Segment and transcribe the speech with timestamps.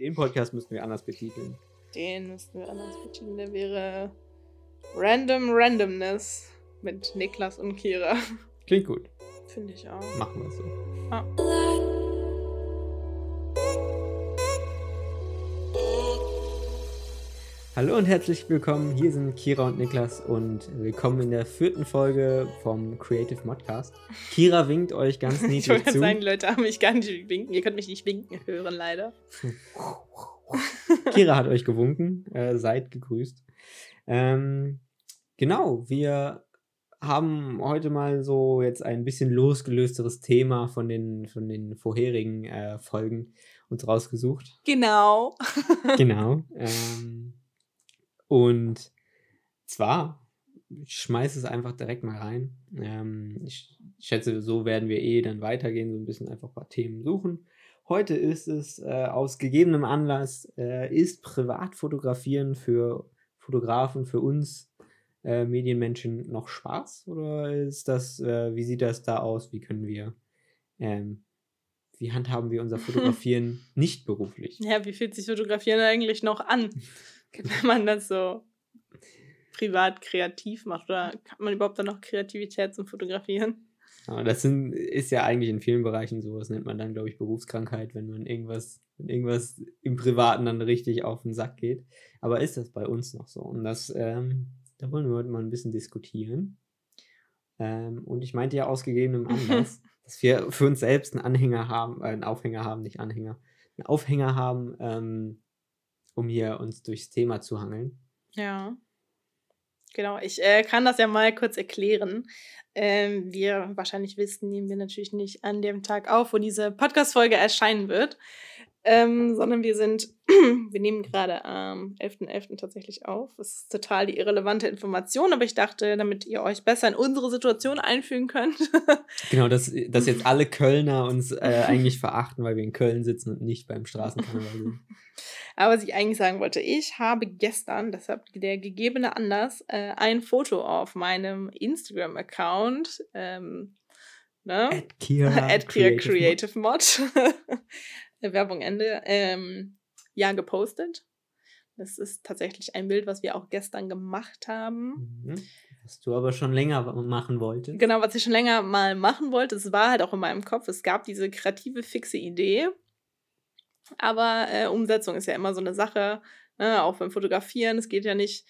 [0.00, 1.56] Den Podcast müssten wir anders betiteln.
[1.94, 3.36] Den müssten wir anders betiteln.
[3.36, 4.10] Der wäre
[4.96, 6.50] Random Randomness
[6.82, 8.16] mit Niklas und Kira.
[8.66, 9.08] Klingt gut.
[9.46, 10.18] Finde ich auch.
[10.18, 10.64] Machen wir so.
[11.10, 11.73] Ah.
[17.76, 18.94] Hallo und herzlich willkommen.
[18.94, 23.92] Hier sind Kira und Niklas und willkommen in der vierten Folge vom Creative Modcast.
[24.30, 25.98] Kira winkt euch ganz Ich niedlich wollte zu.
[25.98, 27.52] gerade sagen, Leute haben mich gar nicht winken.
[27.52, 29.12] Ihr könnt mich nicht winken hören, leider.
[31.12, 32.24] Kira hat euch gewunken.
[32.32, 33.42] Äh, seid gegrüßt.
[34.06, 34.78] Ähm,
[35.36, 36.44] genau, wir
[37.00, 42.78] haben heute mal so jetzt ein bisschen losgelösteres Thema von den, von den vorherigen äh,
[42.78, 43.34] Folgen
[43.68, 44.60] uns rausgesucht.
[44.64, 45.34] Genau.
[45.96, 46.44] Genau.
[46.56, 47.34] ähm,
[48.34, 48.90] und
[49.64, 50.26] zwar,
[50.68, 52.56] ich schmeiße es einfach direkt mal rein.
[52.76, 56.68] Ähm, ich schätze, so werden wir eh dann weitergehen, so ein bisschen einfach ein paar
[56.68, 57.46] Themen suchen.
[57.88, 64.74] Heute ist es äh, aus gegebenem Anlass, äh, ist Privatfotografieren für Fotografen, für uns
[65.22, 67.06] äh, Medienmenschen noch Spaß?
[67.06, 69.52] Oder ist das, äh, wie sieht das da aus?
[69.52, 70.12] Wie können wir,
[70.80, 71.22] ähm,
[71.98, 74.58] wie handhaben wir unser Fotografieren nicht beruflich?
[74.58, 76.70] Ja, wie fühlt sich Fotografieren eigentlich noch an,
[77.42, 78.44] wenn man das so
[79.56, 80.90] privat kreativ macht?
[80.90, 83.68] Oder hat man überhaupt dann noch Kreativität zum Fotografieren?
[84.06, 86.38] Aber das sind, ist ja eigentlich in vielen Bereichen so.
[86.38, 90.60] Das nennt man dann, glaube ich, Berufskrankheit, wenn man irgendwas, wenn irgendwas im Privaten dann
[90.60, 91.86] richtig auf den Sack geht.
[92.20, 93.40] Aber ist das bei uns noch so?
[93.40, 96.58] Und das, ähm, da wollen wir heute mal ein bisschen diskutieren.
[97.58, 101.68] Ähm, und ich meinte ja aus gegebenem Anlass, dass wir für uns selbst einen Anhänger
[101.68, 103.38] haben, äh, einen Aufhänger haben, nicht Anhänger,
[103.78, 105.42] einen Aufhänger haben, ähm,
[106.14, 107.98] um hier uns durchs Thema zu hangeln.
[108.32, 108.76] Ja.
[109.94, 112.24] Genau, ich äh, kann das ja mal kurz erklären.
[112.74, 117.36] Ähm, wir wahrscheinlich wissen, nehmen wir natürlich nicht an dem Tag auf, wo diese Podcast-Folge
[117.36, 118.18] erscheinen wird,
[118.84, 122.58] ähm, sondern wir sind, wir nehmen gerade am 11.11.
[122.58, 123.30] tatsächlich auf.
[123.36, 127.30] Das ist total die irrelevante Information, aber ich dachte, damit ihr euch besser in unsere
[127.30, 128.56] Situation einfühlen könnt.
[129.30, 133.30] Genau, dass, dass jetzt alle Kölner uns äh, eigentlich verachten, weil wir in Köln sitzen
[133.30, 134.80] und nicht beim Straßenkarneval sind.
[135.56, 140.20] Aber was ich eigentlich sagen wollte, ich habe gestern, deshalb der gegebene Anlass, äh, ein
[140.20, 142.63] Foto auf meinem Instagram-Account,
[143.14, 143.76] ähm,
[144.44, 144.70] ne?
[144.70, 147.00] At Kira, At Kira Creative Mod.
[148.20, 149.02] Werbung Ende.
[149.04, 149.78] Ähm,
[150.14, 151.04] ja, gepostet.
[151.76, 155.22] Das ist tatsächlich ein Bild, was wir auch gestern gemacht haben.
[155.24, 155.42] Mhm.
[155.82, 157.78] Was du aber schon länger machen wolltest.
[157.78, 159.56] Genau, was ich schon länger mal machen wollte.
[159.56, 160.68] Es war halt auch in meinem Kopf.
[160.68, 162.68] Es gab diese kreative, fixe Idee.
[163.98, 166.22] Aber äh, Umsetzung ist ja immer so eine Sache,
[166.58, 166.82] ne?
[166.82, 167.76] auch beim Fotografieren.
[167.76, 168.46] Es geht ja nicht,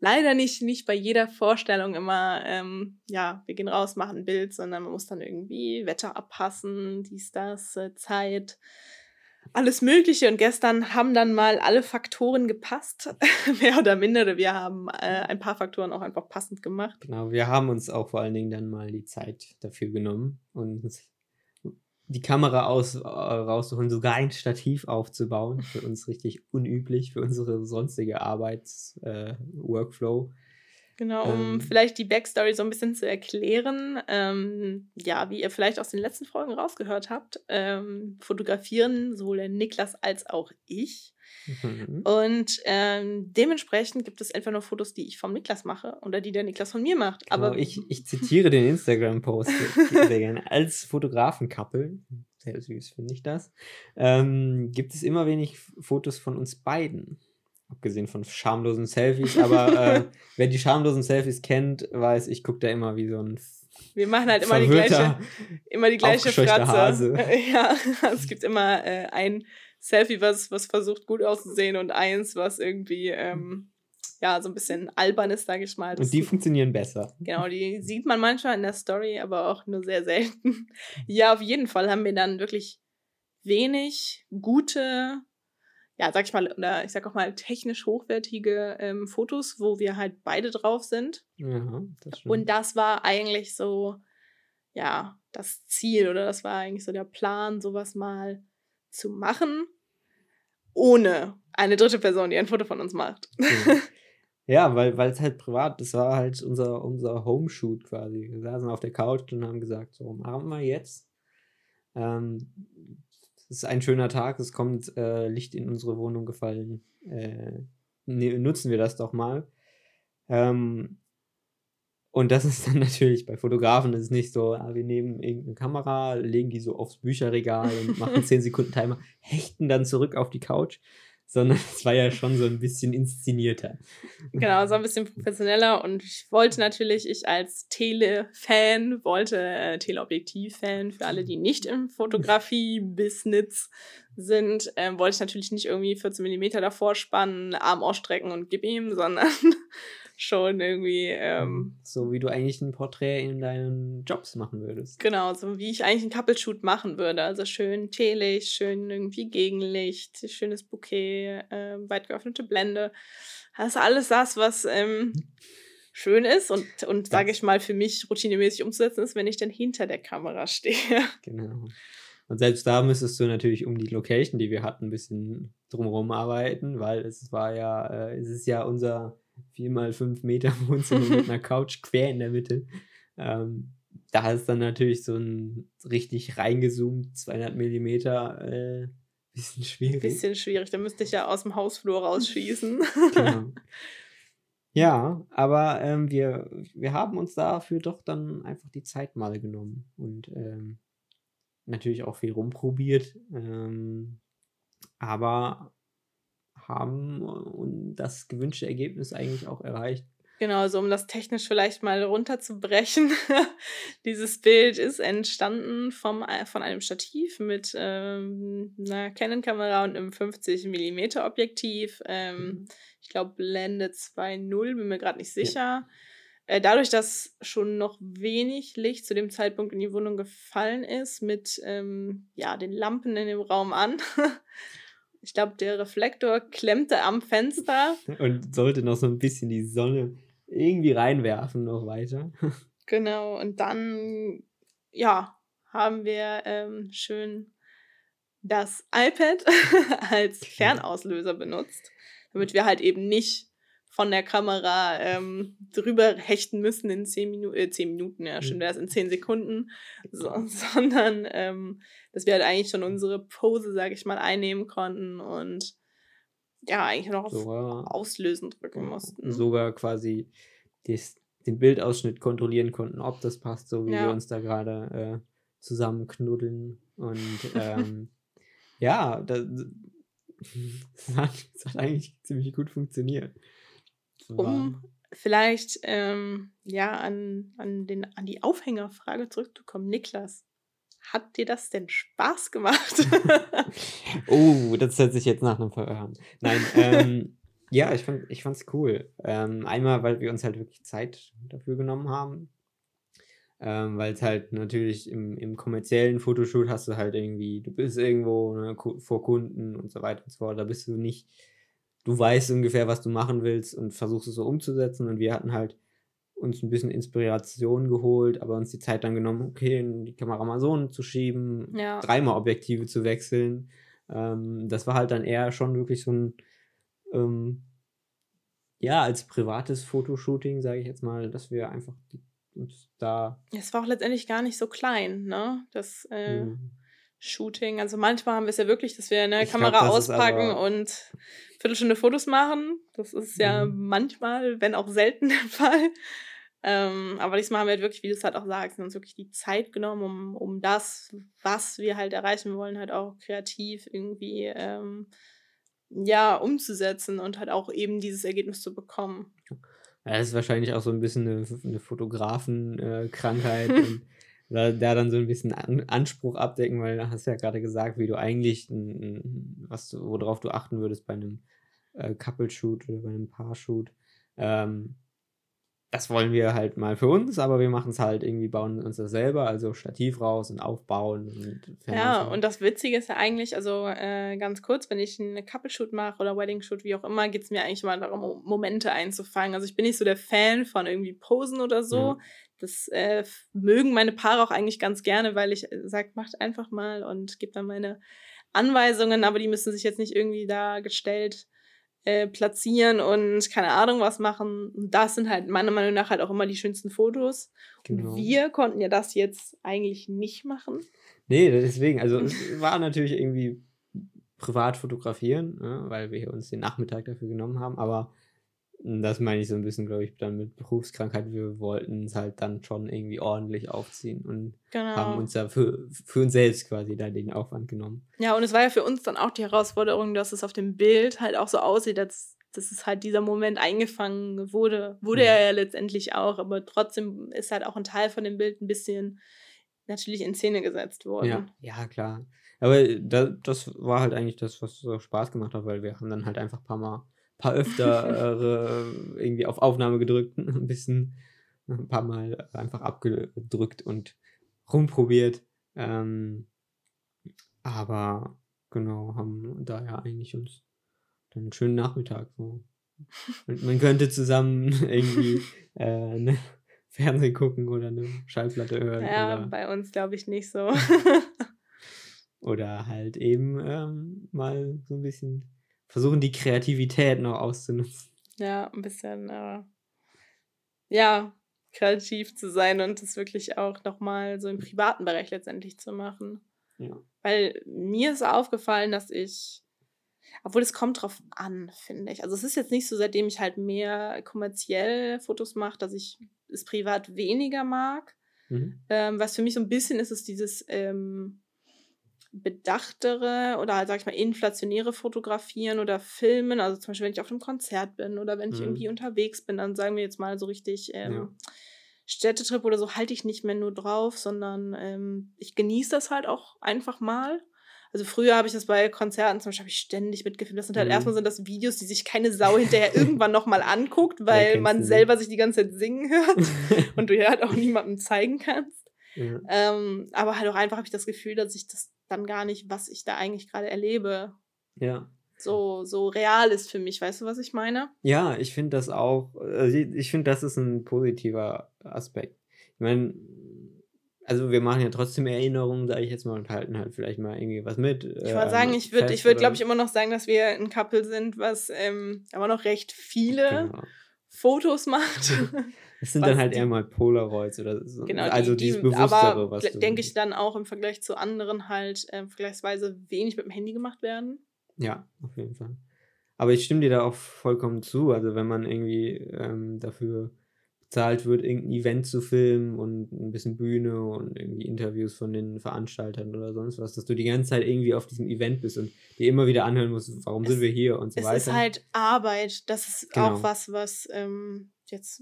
[0.00, 4.54] leider nicht, nicht bei jeder Vorstellung immer, ähm, ja, wir gehen raus, machen ein Bild,
[4.54, 8.58] sondern man muss dann irgendwie Wetter abpassen, dies, das, äh, Zeit,
[9.52, 10.28] alles Mögliche.
[10.28, 13.14] Und gestern haben dann mal alle Faktoren gepasst,
[13.60, 14.36] mehr oder minder.
[14.36, 17.00] Wir haben äh, ein paar Faktoren auch einfach passend gemacht.
[17.00, 20.84] Genau, wir haben uns auch vor allen Dingen dann mal die Zeit dafür genommen und
[22.08, 25.62] die Kamera aus, äh, rauszuholen, sogar ein Stativ aufzubauen.
[25.62, 30.30] Für uns richtig unüblich, für unsere sonstige Arbeits-Workflow.
[30.96, 31.60] Genau, um Ähm.
[31.60, 34.00] vielleicht die Backstory so ein bisschen zu erklären.
[34.06, 39.48] Ähm, ja, wie ihr vielleicht aus den letzten Folgen rausgehört habt, ähm, fotografieren sowohl der
[39.48, 41.13] Niklas als auch ich.
[41.62, 42.02] Mhm.
[42.04, 46.32] Und ähm, dementsprechend gibt es entweder nur Fotos, die ich vom Niklas mache oder die
[46.32, 47.30] der Niklas von mir macht.
[47.30, 49.50] Aber Aber ich, ich zitiere den Instagram-Post
[49.90, 50.50] sehr gerne.
[50.50, 51.98] Als Fotografen-Couple,
[52.38, 53.52] sehr süß finde ich das,
[53.96, 57.18] ähm, gibt es immer wenig Fotos von uns beiden.
[57.70, 59.38] Abgesehen von schamlosen Selfies.
[59.38, 60.04] Aber äh,
[60.36, 63.38] wer die schamlosen Selfies kennt, weiß, ich gucke da immer wie so ein
[63.94, 65.18] wir machen halt immer die gleiche,
[65.70, 66.66] immer die gleiche Fratze.
[66.66, 67.14] Hase.
[67.52, 67.74] Ja,
[68.12, 69.44] es gibt immer äh, ein
[69.84, 73.70] Selfie, was, was versucht gut auszusehen und eins, was irgendwie ähm,
[74.22, 75.94] ja so ein bisschen albern ist, sage ich mal.
[75.94, 77.14] Das Und die funktionieren besser.
[77.20, 80.68] Genau, die sieht man manchmal in der Story, aber auch nur sehr selten.
[81.06, 82.80] Ja, auf jeden Fall haben wir dann wirklich
[83.42, 85.20] wenig gute,
[85.98, 89.98] ja, sag ich mal, oder ich sag auch mal technisch hochwertige ähm, Fotos, wo wir
[89.98, 91.26] halt beide drauf sind.
[91.36, 92.32] Ja, das stimmt.
[92.32, 93.96] Und das war eigentlich so,
[94.72, 98.42] ja, das Ziel oder das war eigentlich so der Plan, sowas mal
[98.88, 99.66] zu machen,
[100.74, 103.30] ohne eine dritte Person, die ein Foto von uns macht.
[103.38, 103.46] Ja.
[104.46, 108.28] Ja, weil weil es halt privat, das war halt unser, unser Homeshoot quasi.
[108.30, 111.08] Wir saßen auf der Couch und haben gesagt, so machen wir jetzt.
[111.94, 112.52] Ähm,
[113.36, 116.84] es ist ein schöner Tag, es kommt äh, Licht in unsere Wohnung gefallen.
[117.08, 117.60] Äh,
[118.04, 119.46] ne, nutzen wir das doch mal.
[120.28, 120.98] Ähm,
[122.14, 125.56] Und das ist dann natürlich bei Fotografen ist es nicht so, ah, wir nehmen irgendeine
[125.56, 130.30] Kamera, legen die so aufs Bücherregal und machen 10 Sekunden Timer, hechten dann zurück auf
[130.30, 130.78] die Couch,
[131.26, 133.78] sondern es war ja schon so ein bisschen inszenierter.
[134.30, 140.92] Genau, so ein bisschen professioneller und ich wollte natürlich, ich als Tele-Fan, wollte äh, Teleobjektiv-Fan,
[140.92, 143.70] für alle, die nicht im Fotografie-Business
[144.14, 148.62] sind, äh, wollte ich natürlich nicht irgendwie 14 mm davor spannen, Arm ausstrecken und gib
[148.62, 149.26] ihm, sondern
[150.16, 151.06] schon irgendwie.
[151.08, 155.00] Ähm, so wie du eigentlich ein Porträt in deinen Jobs machen würdest.
[155.00, 157.22] Genau, so wie ich eigentlich einen Couple-Shoot machen würde.
[157.22, 162.92] Also schön Teelicht, schön irgendwie Gegenlicht, schönes Bouquet, äh, weit geöffnete Blende.
[163.56, 165.12] Das ist alles das, was ähm,
[165.92, 169.50] schön ist und, und sage ich mal, für mich routinemäßig umzusetzen ist, wenn ich dann
[169.50, 171.02] hinter der Kamera stehe.
[171.22, 171.66] Genau.
[172.26, 176.10] Und selbst da müsstest du natürlich um die Location, die wir hatten, ein bisschen drumherum
[176.10, 179.18] arbeiten, weil es war ja, äh, es ist ja unser
[179.56, 182.66] 4x5 Meter Wohnzimmer mit einer Couch quer in der Mitte.
[183.16, 183.72] Ähm,
[184.10, 188.88] da ist dann natürlich so ein richtig reingezoomt 200 Millimeter äh,
[189.32, 190.00] bisschen schwierig.
[190.00, 192.80] Bisschen schwierig, da müsste ich ja aus dem Hausflur rausschießen.
[193.14, 193.52] genau.
[194.76, 199.84] Ja, aber ähm, wir, wir haben uns dafür doch dann einfach die Zeit mal genommen
[199.96, 200.78] und ähm,
[201.64, 203.16] natürlich auch viel rumprobiert.
[203.32, 204.18] Ähm,
[204.98, 205.72] aber
[206.66, 210.04] haben das gewünschte Ergebnis eigentlich auch erreicht.
[210.40, 213.12] Genau, also um das technisch vielleicht mal runterzubrechen.
[214.04, 220.12] Dieses Bild ist entstanden vom, äh, von einem Stativ mit ähm, einer Canon-Kamera und einem
[220.12, 222.02] 50 mm Objektiv.
[222.06, 222.64] Ähm, mhm.
[223.00, 225.54] Ich glaube, Blende 2.0, bin mir gerade nicht sicher.
[225.54, 225.88] Ja.
[226.46, 231.22] Äh, dadurch, dass schon noch wenig Licht zu dem Zeitpunkt in die Wohnung gefallen ist,
[231.22, 233.96] mit ähm, ja, den Lampen in dem Raum an,
[235.24, 237.96] Ich glaube, der Reflektor klemmte am Fenster.
[238.18, 242.30] Und sollte noch so ein bisschen die Sonne irgendwie reinwerfen, noch weiter.
[242.86, 244.42] Genau, und dann,
[244.90, 245.38] ja,
[245.72, 247.54] haben wir ähm, schön
[248.42, 249.42] das iPad
[250.10, 251.90] als Fernauslöser benutzt,
[252.34, 253.48] damit wir halt eben nicht
[253.94, 258.58] von der Kamera ähm, drüber hechten müssen in zehn, Minu äh, 10 Minuten, ja, schon
[258.58, 259.70] wäre es in zehn Sekunden,
[260.10, 261.80] so, sondern ähm,
[262.12, 265.76] dass wir halt eigentlich schon unsere Pose, sage ich mal, einnehmen konnten und
[266.62, 267.46] ja, eigentlich noch auf
[267.86, 269.30] Auslösen drücken mussten.
[269.30, 270.28] Sogar quasi
[270.88, 271.14] des,
[271.46, 274.06] den Bildausschnitt kontrollieren konnten, ob das passt, so wie ja.
[274.06, 275.26] wir uns da gerade äh,
[275.60, 276.80] zusammenknuddeln.
[276.96, 277.20] Und
[277.54, 278.08] ähm,
[278.80, 279.46] ja, das,
[280.96, 283.30] das, hat, das hat eigentlich ziemlich gut funktioniert
[284.30, 284.82] um
[285.14, 289.88] vielleicht ähm, ja an, an, den, an die Aufhängerfrage zurückzukommen.
[289.88, 290.44] Niklas,
[291.00, 293.06] hat dir das denn Spaß gemacht?
[294.28, 296.14] oh, das hört sich jetzt nach einem Verhör an.
[296.40, 297.36] Nein, ähm,
[297.70, 299.10] ja, ich fand ich fand's cool.
[299.22, 302.50] Ähm, einmal, weil wir uns halt wirklich Zeit dafür genommen haben.
[303.60, 307.96] Ähm, weil es halt natürlich im, im kommerziellen Fotoshoot hast du halt irgendwie, du bist
[307.96, 310.58] irgendwo ne, vor Kunden und so weiter und so fort.
[310.58, 311.28] Da bist du nicht
[312.04, 315.08] du weißt ungefähr, was du machen willst und versuchst es so umzusetzen.
[315.08, 315.76] Und wir hatten halt
[316.34, 320.60] uns ein bisschen Inspiration geholt, aber uns die Zeit dann genommen, okay, die Kamera mal
[320.60, 322.00] so zu schieben, ja.
[322.00, 323.70] dreimal Objektive zu wechseln.
[324.10, 326.34] Ähm, das war halt dann eher schon wirklich so ein,
[327.12, 327.62] ähm,
[328.78, 332.20] ja, als privates Fotoshooting, sage ich jetzt mal, dass wir einfach die,
[332.54, 333.40] uns da.
[333.52, 335.66] Es war auch letztendlich gar nicht so klein, ne?
[335.72, 336.70] Das, äh, mhm.
[337.24, 337.80] Shooting.
[337.80, 340.90] Also manchmal haben wir es ja wirklich, dass wir eine ich Kamera glaub, auspacken und
[341.58, 342.78] Viertelstunde Fotos machen.
[342.92, 343.88] Das ist ja mhm.
[343.88, 345.90] manchmal, wenn auch selten der Fall.
[346.62, 349.14] Ähm, aber diesmal haben wir halt wirklich, wie du es halt auch sagst, uns wirklich
[349.14, 354.52] die Zeit genommen, um, um das, was wir halt erreichen wollen, halt auch kreativ irgendwie
[354.54, 355.08] ähm,
[355.90, 359.32] ja, umzusetzen und halt auch eben dieses Ergebnis zu bekommen.
[360.04, 363.70] Ja, das ist wahrscheinlich auch so ein bisschen eine, eine Fotografenkrankheit.
[364.54, 367.98] Da, da dann so ein bisschen An Anspruch abdecken, weil du hast ja gerade gesagt,
[367.98, 368.68] wie du eigentlich,
[369.68, 371.40] was du, worauf du achten würdest bei einem
[371.94, 373.90] äh, Couple-Shoot oder bei einem Paar-Shoot.
[374.36, 374.94] Ähm,
[375.90, 378.96] das wollen wir halt mal für uns, aber wir machen es halt irgendwie, bauen uns
[378.96, 381.28] das selber, also Stativ raus und aufbauen.
[381.28, 385.46] Und ja, und das Witzige ist ja eigentlich, also äh, ganz kurz, wenn ich einen
[385.46, 389.54] Couple-Shoot mache oder Wedding-Shoot, wie auch immer, geht es mir eigentlich immer darum, Momente einzufangen.
[389.54, 392.14] Also ich bin nicht so der Fan von irgendwie Posen oder so.
[392.14, 392.20] Mhm.
[392.64, 396.70] Das äh, mögen meine Paare auch eigentlich ganz gerne, weil ich äh, sage, macht einfach
[396.70, 398.00] mal und gebe dann meine
[398.54, 401.46] Anweisungen, aber die müssen sich jetzt nicht irgendwie da gestellt
[402.04, 404.70] äh, platzieren und keine Ahnung was machen.
[404.74, 407.50] Und das sind halt meiner Meinung nach halt auch immer die schönsten Fotos.
[407.84, 408.10] Genau.
[408.10, 410.80] Und wir konnten ja das jetzt eigentlich nicht machen.
[411.28, 413.62] Nee, deswegen, also es war natürlich irgendwie
[414.38, 418.12] privat fotografieren, ne, weil wir uns den Nachmittag dafür genommen haben, aber
[418.86, 421.32] das meine ich so ein bisschen, glaube ich, dann mit Berufskrankheit.
[421.32, 424.94] Wir wollten es halt dann schon irgendwie ordentlich aufziehen und genau.
[424.94, 428.06] haben uns da für, für uns selbst quasi da den Aufwand genommen.
[428.18, 430.76] Ja, und es war ja für uns dann auch die Herausforderung, dass es auf dem
[430.76, 434.98] Bild halt auch so aussieht, dass, dass es halt dieser Moment eingefangen wurde.
[435.00, 435.28] Wurde mhm.
[435.28, 438.66] er ja letztendlich auch, aber trotzdem ist halt auch ein Teil von dem Bild ein
[438.66, 439.18] bisschen
[439.86, 441.28] natürlich in Szene gesetzt worden.
[441.28, 442.26] Ja, ja klar.
[442.60, 446.10] Aber da, das war halt eigentlich das, was so Spaß gemacht hat, weil wir haben
[446.10, 447.06] dann halt einfach ein paar Mal
[447.38, 448.38] paar öfter
[449.16, 451.14] äh, irgendwie auf Aufnahme gedrückt, ein bisschen,
[451.68, 454.16] ein paar Mal einfach abgedrückt und
[454.72, 455.42] rumprobiert.
[455.76, 456.46] Ähm,
[457.62, 458.36] aber
[458.70, 460.62] genau, haben da ja eigentlich uns
[461.34, 462.62] einen schönen Nachmittag so.
[463.46, 465.40] Und man könnte zusammen irgendwie
[465.74, 466.38] äh, ne,
[466.88, 469.04] Fernsehen gucken oder eine Schallplatte hören.
[469.04, 470.70] Ja, oder, bei uns glaube ich nicht so.
[472.40, 475.53] oder halt eben ähm, mal so ein bisschen
[475.94, 478.10] versuchen, die Kreativität noch auszunutzen.
[478.36, 479.62] Ja, ein bisschen, äh,
[480.88, 481.32] ja,
[481.72, 486.40] kreativ zu sein und das wirklich auch nochmal so im privaten Bereich letztendlich zu machen.
[486.78, 487.00] Ja.
[487.22, 489.62] Weil mir ist aufgefallen, dass ich,
[490.42, 492.24] obwohl es kommt drauf an, finde ich.
[492.24, 496.18] Also es ist jetzt nicht so, seitdem ich halt mehr kommerziell Fotos mache, dass ich
[496.48, 498.16] es privat weniger mag.
[498.48, 498.80] Mhm.
[498.88, 501.43] Ähm, was für mich so ein bisschen ist, ist dieses ähm,
[502.42, 506.60] bedachtere oder halt, sag ich mal, inflationäre Fotografieren oder Filmen.
[506.60, 508.64] Also zum Beispiel, wenn ich auf einem Konzert bin oder wenn ich mhm.
[508.64, 511.28] irgendwie unterwegs bin, dann sagen wir jetzt mal so richtig ähm, ja.
[512.06, 516.26] Städtetrip oder so, halte ich nicht mehr nur drauf, sondern ähm, ich genieße das halt
[516.26, 517.40] auch einfach mal.
[517.92, 520.58] Also früher habe ich das bei Konzerten zum Beispiel ich ständig mitgefilmt.
[520.58, 520.92] Das sind halt mhm.
[520.92, 525.16] erstmal sind das Videos, die sich keine Sau hinterher irgendwann nochmal anguckt, weil man selber
[525.16, 526.48] sich die ganze Zeit singen hört
[526.96, 528.84] und du ja halt auch niemandem zeigen kannst.
[529.14, 529.38] Ja.
[529.48, 532.68] Ähm, aber halt auch einfach habe ich das Gefühl, dass ich das dann gar nicht,
[532.68, 534.32] was ich da eigentlich gerade erlebe.
[534.76, 535.10] Ja.
[535.36, 537.90] So, so real ist für mich, weißt du, was ich meine?
[538.02, 542.38] Ja, ich finde das auch, also ich finde, das ist ein positiver Aspekt.
[542.74, 543.14] Ich meine,
[544.24, 547.38] also wir machen ja trotzdem Erinnerungen, sage ich jetzt mal, und halten halt vielleicht mal
[547.38, 548.04] irgendwie was mit.
[548.04, 550.46] Ich würde äh, sagen, ich würde, ich würde, glaube ich, immer noch sagen, dass wir
[550.46, 553.82] ein Couple sind, was ähm, aber noch recht viele genau.
[554.34, 555.32] Fotos macht.
[556.00, 558.04] Es sind dann halt eher mal Polaroids oder so.
[558.04, 561.70] Genau, also die, dieses Bewusstere, aber was denke ich dann auch im Vergleich zu anderen
[561.70, 564.38] halt äh, vergleichsweise wenig mit dem Handy gemacht werden.
[564.76, 565.78] Ja, auf jeden Fall.
[566.36, 568.10] Aber ich stimme dir da auch vollkommen zu.
[568.10, 570.30] Also wenn man irgendwie ähm, dafür
[570.94, 575.58] bezahlt wird, irgendein Event zu filmen und ein bisschen Bühne und irgendwie Interviews von den
[575.58, 578.92] Veranstaltern oder sonst was, dass du die ganze Zeit irgendwie auf diesem Event bist und
[579.18, 581.36] dir immer wieder anhören musst, warum es, sind wir hier und so es weiter.
[581.36, 582.70] Es ist halt Arbeit.
[582.70, 583.32] Das ist genau.
[583.32, 585.20] auch was, was ähm, jetzt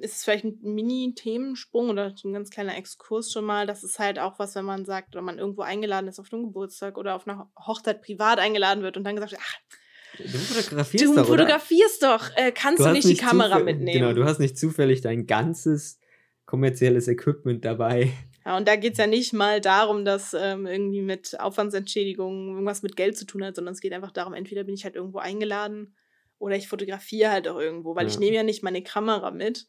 [0.00, 3.68] ist es vielleicht ein Mini-Themensprung oder ein ganz kleiner Exkurs schon mal.
[3.68, 6.42] Das ist halt auch was, wenn man sagt, wenn man irgendwo eingeladen ist auf einem
[6.42, 9.78] Geburtstag oder auf einer Hochzeit privat eingeladen wird und dann gesagt wird, ach,
[10.18, 12.30] Du fotografierst du doch, fotografierst doch.
[12.36, 14.00] Äh, kannst du, du nicht die Kamera mitnehmen?
[14.00, 15.98] Genau, du hast nicht zufällig dein ganzes
[16.46, 18.12] kommerzielles Equipment dabei.
[18.44, 22.82] Ja, und da geht es ja nicht mal darum, dass ähm, irgendwie mit Aufwandsentschädigungen irgendwas
[22.82, 25.18] mit Geld zu tun hat, sondern es geht einfach darum, entweder bin ich halt irgendwo
[25.18, 25.96] eingeladen
[26.38, 28.12] oder ich fotografiere halt auch irgendwo, weil ja.
[28.12, 29.66] ich nehme ja nicht meine Kamera mit,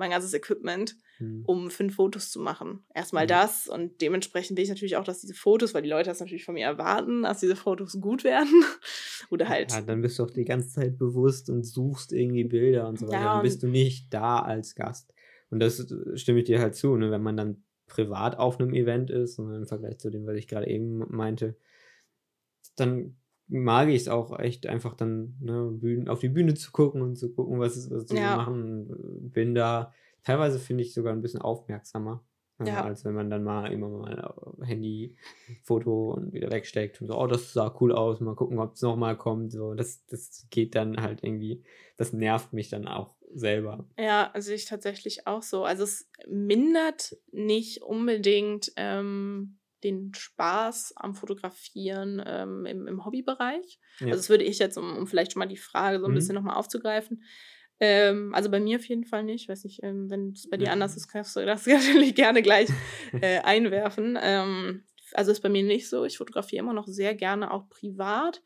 [0.00, 1.44] mein ganzes Equipment, mhm.
[1.46, 2.82] um fünf Fotos zu machen.
[2.92, 3.28] Erstmal mhm.
[3.28, 6.44] das und dementsprechend will ich natürlich auch, dass diese Fotos, weil die Leute das natürlich
[6.44, 8.64] von mir erwarten, dass diese Fotos gut werden.
[9.30, 9.70] Oder halt.
[9.70, 13.06] Ja, dann bist du auch die ganze Zeit bewusst und suchst irgendwie Bilder und so
[13.06, 13.18] weiter.
[13.18, 15.14] Ja, dann bist du nicht da als Gast.
[15.50, 17.10] Und das äh, stimme ich dir halt zu, ne?
[17.10, 20.48] wenn man dann privat auf einem Event ist und im Vergleich zu dem, was ich
[20.48, 21.56] gerade eben meinte,
[22.76, 23.16] dann
[23.50, 27.16] mag ich es auch echt einfach dann ne, Bühnen, auf die Bühne zu gucken und
[27.16, 28.36] zu gucken, was, ist, was ja.
[28.36, 29.30] machen.
[29.32, 29.92] Bin da
[30.22, 32.24] teilweise finde ich sogar ein bisschen aufmerksamer.
[32.60, 32.84] Äh, ja.
[32.84, 35.16] als wenn man dann mal immer mal Handy,
[35.62, 38.82] Foto und wieder wegsteckt und so, oh, das sah cool aus, mal gucken, ob es
[38.82, 39.52] nochmal kommt.
[39.52, 41.62] So, das, das geht dann halt irgendwie,
[41.96, 43.88] das nervt mich dann auch selber.
[43.98, 45.64] Ja, also ich tatsächlich auch so.
[45.64, 53.78] Also es mindert nicht unbedingt ähm, den Spaß am Fotografieren ähm, im, im Hobbybereich.
[54.00, 54.06] Ja.
[54.06, 56.14] Also das würde ich jetzt, um, um vielleicht schon mal die Frage so ein mhm.
[56.14, 57.22] bisschen nochmal aufzugreifen.
[57.80, 59.42] Ähm, also bei mir auf jeden Fall nicht.
[59.42, 60.72] Ich weiß nicht, ähm, wenn es bei dir ja.
[60.72, 62.68] anders ist, kannst du das natürlich gerne gleich
[63.20, 64.18] äh, einwerfen.
[64.20, 64.84] Ähm,
[65.14, 66.04] also ist bei mir nicht so.
[66.04, 68.42] Ich fotografiere immer noch sehr gerne auch privat.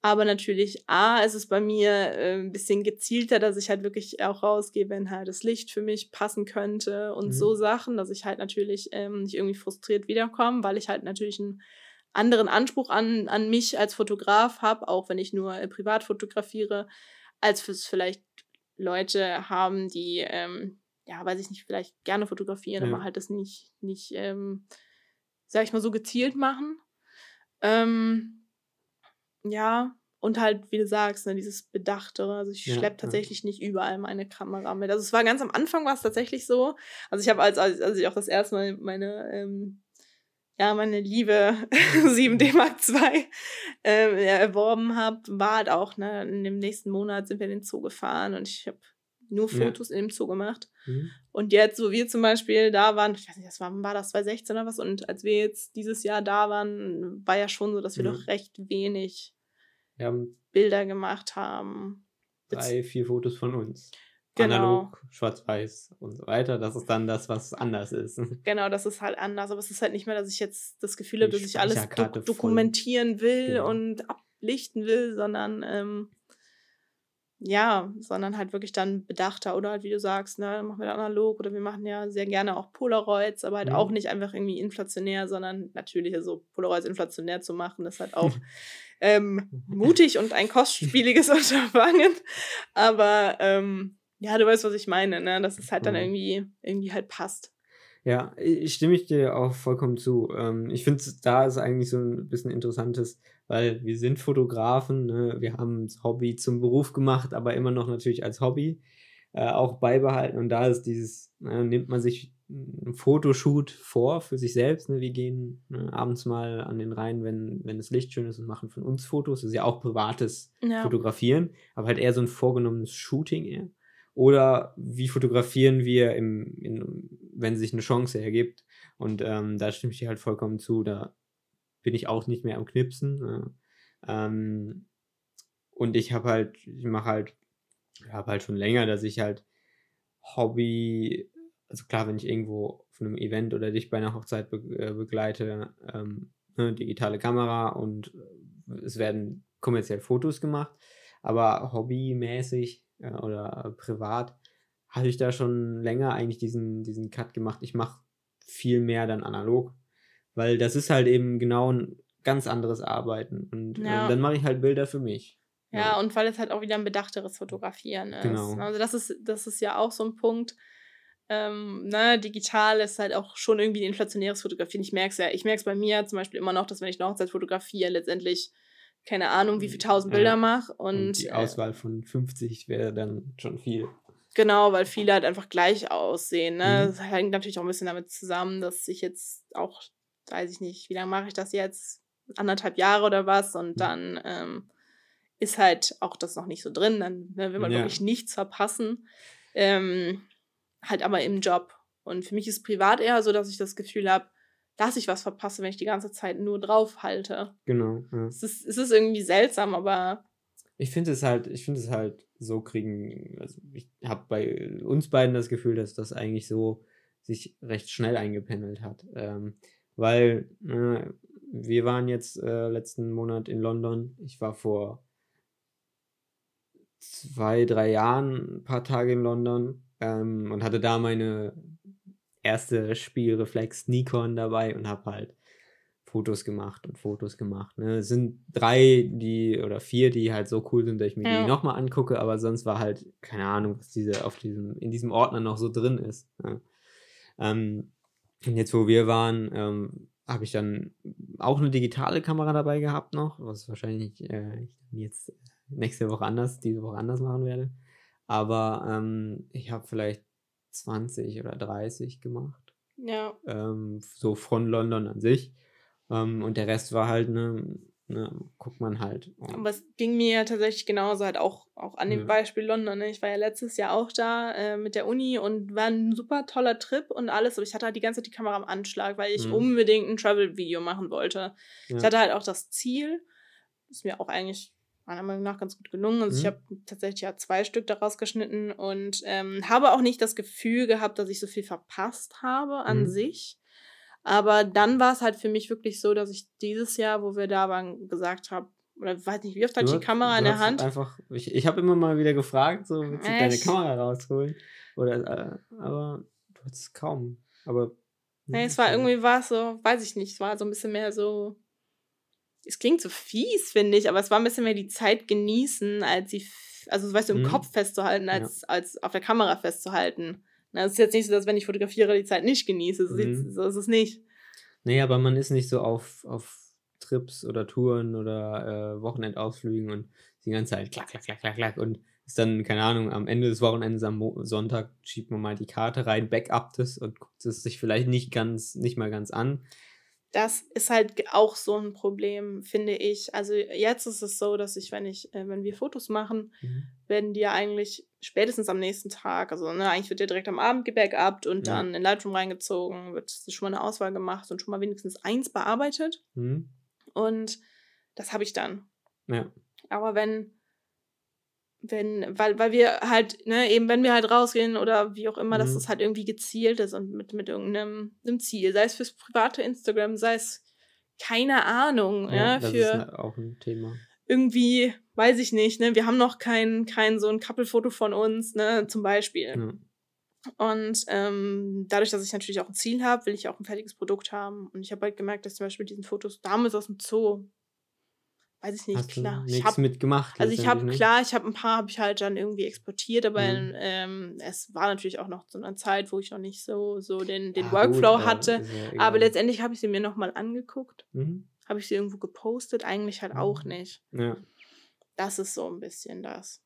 [0.00, 4.22] Aber natürlich, A, ist es bei mir äh, ein bisschen gezielter, dass ich halt wirklich
[4.22, 7.32] auch rausgehe, wenn halt das Licht für mich passen könnte und mhm.
[7.32, 11.40] so Sachen, dass ich halt natürlich ähm, nicht irgendwie frustriert wiederkomme, weil ich halt natürlich
[11.40, 11.62] einen
[12.12, 16.88] anderen Anspruch an, an mich als Fotograf habe, auch wenn ich nur äh, privat fotografiere,
[17.40, 18.22] als fürs vielleicht
[18.76, 22.94] Leute haben, die, ähm, ja, weiß ich nicht, vielleicht gerne fotografieren, ja.
[22.94, 24.66] aber halt das nicht, nicht ähm,
[25.48, 26.78] sag ich mal, so gezielt machen.
[27.60, 28.37] Ähm,
[29.44, 32.34] ja, und halt, wie du sagst, ne, dieses Bedachtere.
[32.38, 33.00] Also ich Ja, schleppe ja.
[33.02, 34.90] tatsächlich nicht überall meine Kamera mit.
[34.90, 36.74] Also es war ganz am Anfang war es tatsächlich so.
[37.10, 39.82] Also ich habe als, als, als ich auch das erste Mal meine, ähm,
[40.58, 41.56] ja, meine liebe
[42.08, 43.26] 7D Mark II
[43.84, 47.52] ähm, ja, erworben habe, war halt auch, ne, in dem nächsten Monat sind wir in
[47.58, 48.78] den Zoo gefahren und ich habe
[49.30, 49.58] nur Ja.
[49.58, 50.68] Fotos in dem Zoo gemacht.
[50.86, 51.10] Mhm.
[51.38, 54.10] Und jetzt, wo wir zum Beispiel da waren, ich weiß nicht, das war, war das
[54.10, 57.80] 2016 oder was, und als wir jetzt dieses Jahr da waren, war ja schon so,
[57.80, 58.10] dass wir Ja.
[58.12, 59.34] doch recht wenig
[60.52, 62.06] Bilder gemacht haben.
[62.48, 63.90] drei, vier Fotos von uns.
[64.34, 64.54] Genau.
[64.54, 66.58] Analog, schwarz-weiß und so weiter.
[66.58, 68.18] Das ist dann das, was anders ist.
[68.44, 70.96] Genau, das ist halt anders, aber es ist halt nicht mehr, dass ich jetzt das
[70.96, 72.22] Gefühl habe, dass ich alles voll.
[72.24, 73.68] dokumentieren will Genau.
[73.68, 76.10] und ablichten will, sondern ähm,
[77.40, 81.38] ja, sondern halt wirklich dann bedachter oder halt, wie du sagst, ne, machen wir analog
[81.38, 83.74] oder wir machen ja sehr gerne auch Polaroids, aber halt Mhm.
[83.74, 88.34] auch nicht einfach irgendwie inflationär, sondern natürlich so Polaroids inflationär zu machen, ist halt auch
[89.00, 92.12] ähm, mutig und ein kostspieliges Unterfangen.
[92.74, 95.40] Aber ähm, ja, du weißt, was ich meine, ne?
[95.40, 96.00] Dass es halt dann Mhm.
[96.00, 97.52] irgendwie, irgendwie halt passt.
[98.04, 100.28] Ja, ich stimme ich dir auch vollkommen zu.
[100.36, 105.36] Ähm, ich finde, da ist eigentlich so ein bisschen interessantes, weil wir sind Fotografen, ne?
[105.40, 108.80] wir haben das Hobby zum Beruf gemacht, aber immer noch natürlich als Hobby
[109.32, 110.38] äh, auch beibehalten.
[110.38, 114.88] Und da ist dieses, äh, nimmt man sich ein Fotoshoot vor für sich selbst.
[114.88, 115.00] Ne?
[115.00, 118.46] Wir gehen ne, abends mal an den Rhein, wenn, wenn das Licht schön ist und
[118.46, 119.42] machen von uns Fotos.
[119.42, 120.82] Das ist ja auch privates Ja.
[120.82, 123.68] Fotografieren, aber halt eher so ein vorgenommenes Shooting eher.
[124.14, 128.64] Oder wie fotografieren wir, im, in, wenn sich eine Chance ergibt?
[128.96, 130.82] Und ähm, da stimme ich dir halt vollkommen zu.
[130.82, 131.14] Da
[131.82, 133.18] bin ich auch nicht mehr am Knipsen.
[133.18, 133.54] ne?
[134.06, 134.86] ähm,
[135.70, 137.36] und ich habe halt, ich mache halt,
[138.10, 139.44] habe halt schon länger, dass ich halt
[140.22, 141.30] Hobby,
[141.68, 144.92] also klar, wenn ich irgendwo auf einem Event oder dich bei einer Hochzeit be äh,
[144.92, 148.12] begleite, ähm, ne, digitale Kamera und
[148.68, 150.72] äh, es werden kommerziell Fotos gemacht,
[151.22, 154.36] aber hobbymäßig äh, oder privat
[154.88, 157.58] hatte ich da schon länger eigentlich diesen, diesen Cut gemacht.
[157.62, 158.00] Ich mache
[158.40, 159.74] viel mehr dann analog,
[160.38, 164.06] weil das ist halt eben genau ein ganz anderes Arbeiten und Ja.
[164.06, 165.38] äh, dann mache ich halt Bilder für mich.
[165.70, 168.22] Ja, und weil es halt auch wieder ein bedachteres Fotografieren ist.
[168.22, 168.54] Genau.
[168.54, 170.56] Also das ist, das ist ja auch so ein Punkt.
[171.28, 174.82] Ähm, ne, digital ist halt auch schon irgendwie ein inflationäres Fotografieren.
[174.82, 176.88] Ich merke es ja, ich merke es bei mir zum Beispiel immer noch, dass wenn
[176.88, 178.50] ich eine Hochzeit fotografiere, letztendlich
[179.04, 180.18] keine Ahnung, wie viele tausend Ja.
[180.18, 180.72] Bilder mache.
[180.74, 183.88] Und, Und, die äh, Auswahl von 50 wäre dann schon viel.
[184.34, 186.56] Genau, weil viele halt einfach gleich aussehen.
[186.58, 186.64] Ne?
[186.84, 186.86] Mhm.
[186.88, 189.82] Das hängt natürlich auch ein bisschen damit zusammen, dass ich jetzt auch,
[190.30, 192.02] weiß ich nicht, wie lange mache ich das jetzt?
[192.36, 193.54] Anderthalb Jahre oder was?
[193.54, 193.76] Und Mhm.
[193.76, 194.70] dann ähm,
[195.40, 197.00] ist halt auch das noch nicht so drin.
[197.00, 197.78] Dann ne, will man Ja.
[197.78, 199.08] wirklich nichts verpassen.
[199.54, 200.22] Ähm,
[200.84, 201.74] halt aber im Job.
[202.04, 204.26] Und für mich ist privat eher so, dass ich das Gefühl habe,
[204.76, 207.54] dass ich was verpasse, wenn ich die ganze Zeit nur drauf halte.
[207.64, 208.04] Genau.
[208.12, 208.26] Ja.
[208.28, 210.24] Es ist, es ist irgendwie seltsam, aber
[210.76, 215.10] Ich finde es halt, ich finde es halt so kriegen, also ich habe bei uns
[215.10, 216.84] beiden das Gefühl, dass das eigentlich so
[217.22, 219.04] sich recht schnell eingependelt hat.
[219.14, 219.58] Ähm,
[219.98, 221.10] weil äh,
[221.52, 224.16] wir waren jetzt äh, letzten Monat in London.
[224.18, 225.02] Ich war vor
[226.98, 231.52] zwei, drei Jahren ein paar Tage in London ähm, und hatte da meine
[232.42, 235.34] erste Spielreflex Nikon dabei und habe halt
[236.04, 237.76] Fotos gemacht und Fotos gemacht.
[237.76, 237.96] Ne?
[237.98, 241.42] Es sind drei, die oder vier, die halt so cool sind, dass ich mir Ja.
[241.42, 245.12] die nochmal angucke, aber sonst war halt, keine Ahnung, was diese auf diesem, in diesem
[245.12, 246.28] Ordner noch so drin ist.
[246.42, 246.60] Ne?
[247.38, 247.92] Ähm,
[248.46, 250.94] und jetzt, wo wir waren, ähm, habe ich dann
[251.38, 255.32] auch eine digitale Kamera dabei gehabt noch, was wahrscheinlich äh, ich dann jetzt
[255.68, 257.70] nächste Woche anders, diese Woche anders machen werde.
[258.26, 260.22] Aber ähm, ich habe vielleicht
[260.70, 263.32] 20 oder 30 gemacht ja.
[263.46, 265.52] ähm, so von London an sich.
[266.10, 267.64] Ähm, und der Rest war halt, ne,
[268.08, 269.32] ne guckt man halt.
[269.40, 272.24] Aber es ging mir ja tatsächlich genauso halt auch, auch an dem Ja.
[272.26, 272.98] Beispiel London.
[272.98, 273.08] Ne?
[273.10, 276.46] Ich war ja letztes Jahr auch da äh, mit der Uni und war ein super
[276.46, 277.56] toller Trip und alles.
[277.58, 279.52] Aber ich hatte halt die ganze Zeit die Kamera am Anschlag, weil ich Mhm.
[279.54, 281.54] unbedingt ein Travel-Video machen wollte.
[281.88, 281.98] ja.
[281.98, 283.22] Ich hatte halt auch das Ziel,
[283.90, 284.72] ist mir auch eigentlich
[285.06, 286.22] meiner Meinung nach ganz gut gelungen.
[286.22, 286.48] Also ich Mhm.
[286.48, 291.18] habe tatsächlich ja zwei Stück daraus geschnitten und ähm, habe auch nicht das Gefühl gehabt,
[291.18, 293.06] dass ich so viel verpasst habe an Mhm.
[293.06, 293.58] sich.
[294.22, 297.46] Aber dann war es halt für mich wirklich so, dass ich dieses Jahr, wo wir
[297.46, 298.68] da waren, gesagt habe,
[299.00, 300.82] oder weiß nicht, wie oft hatte ich die Kamera in der Hand?
[300.82, 303.56] Einfach, ich ich habe immer mal wieder gefragt, so, willst du deine?
[303.56, 304.56] Kamera rausholen?
[304.96, 307.38] Oder, äh, aber du hast es kaum.
[307.64, 307.92] Aber.
[308.46, 310.92] Nee, es war irgendwie, war es so, weiß ich nicht, es war so ein bisschen
[310.92, 311.56] mehr so.
[312.64, 316.02] Es klingt so fies, finde ich, aber es war ein bisschen mehr die Zeit genießen,
[316.02, 316.46] als sie,
[316.88, 317.46] also weißt du, im Mhm.
[317.46, 320.42] Kopf festzuhalten, als, als auf der Kamera festzuhalten.
[320.72, 323.08] Na, es ist jetzt nicht so, dass wenn ich fotografiere, die Zeit nicht genieße.
[323.08, 323.20] So, Mhm.
[323.20, 324.22] ist- so ist es nicht.
[324.84, 326.58] Nee, aber man ist nicht so auf, auf
[327.00, 330.08] Trips oder Touren oder äh, Wochenendausflügen und
[330.44, 333.48] die ganze Zeit klack, klack, klack, klack, klack und ist dann, keine Ahnung, am Ende
[333.48, 337.44] des Wochenendes am Mo Sonntag schiebt man mal die Karte rein, backup das und guckt
[337.46, 339.64] es sich vielleicht nicht ganz, nicht mal ganz an.
[340.32, 343.34] Das ist halt auch so ein Problem, finde ich.
[343.34, 346.84] Also jetzt ist es so, dass ich, wenn ich, äh, wenn wir Fotos machen, mhm.
[347.06, 350.58] werden die ja eigentlich spätestens am nächsten Tag, also ne, eigentlich wird der direkt am
[350.58, 351.76] Abend gebackupt und ja.
[351.76, 355.50] dann in Lightroom reingezogen, wird schon mal eine Auswahl gemacht und schon mal wenigstens eins
[355.50, 356.22] bearbeitet.
[356.34, 356.68] Mhm.
[357.14, 357.58] Und
[358.14, 358.88] das habe ich dann.
[359.28, 359.50] Ja.
[359.88, 360.57] Aber wenn
[361.80, 365.56] wenn, weil, weil wir halt, ne, eben wenn wir halt rausgehen oder wie auch immer,
[365.56, 365.60] mhm.
[365.60, 369.14] dass das halt irgendwie gezielt ist und mit, mit irgendeinem einem Ziel, sei es fürs
[369.14, 370.64] private Instagram, sei es
[371.20, 373.92] keine Ahnung, ja, ja das für ist auch ein Thema.
[374.26, 378.54] Irgendwie, weiß ich nicht, ne, wir haben noch kein, kein so ein Couple-Foto von uns,
[378.54, 379.48] ne, zum Beispiel.
[379.48, 379.72] Ja.
[380.56, 383.94] Und ähm, dadurch, dass ich natürlich auch ein Ziel habe, will ich auch ein fertiges
[383.94, 384.68] Produkt haben.
[384.68, 387.48] Und ich habe halt gemerkt, dass zum Beispiel diesen Fotos damals aus dem Zoo
[388.60, 389.44] weiß ich nicht, Hast klar.
[389.46, 390.40] Ich habe mitgemacht.
[390.40, 393.40] Also ich habe klar, ich habe ein paar habe ich halt dann irgendwie exportiert, aber
[393.40, 393.72] mhm.
[393.76, 397.18] ähm, es war natürlich auch noch zu einer Zeit, wo ich noch nicht so so
[397.18, 398.62] den, den ja, Workflow gut, hatte.
[398.94, 401.06] Ja aber letztendlich habe ich sie mir nochmal angeguckt.
[401.12, 401.48] Mhm.
[401.68, 402.84] Habe ich sie irgendwo gepostet?
[402.84, 403.40] Eigentlich halt mhm.
[403.40, 404.02] auch nicht.
[404.12, 404.36] Ja.
[405.16, 406.62] Das ist so ein bisschen das.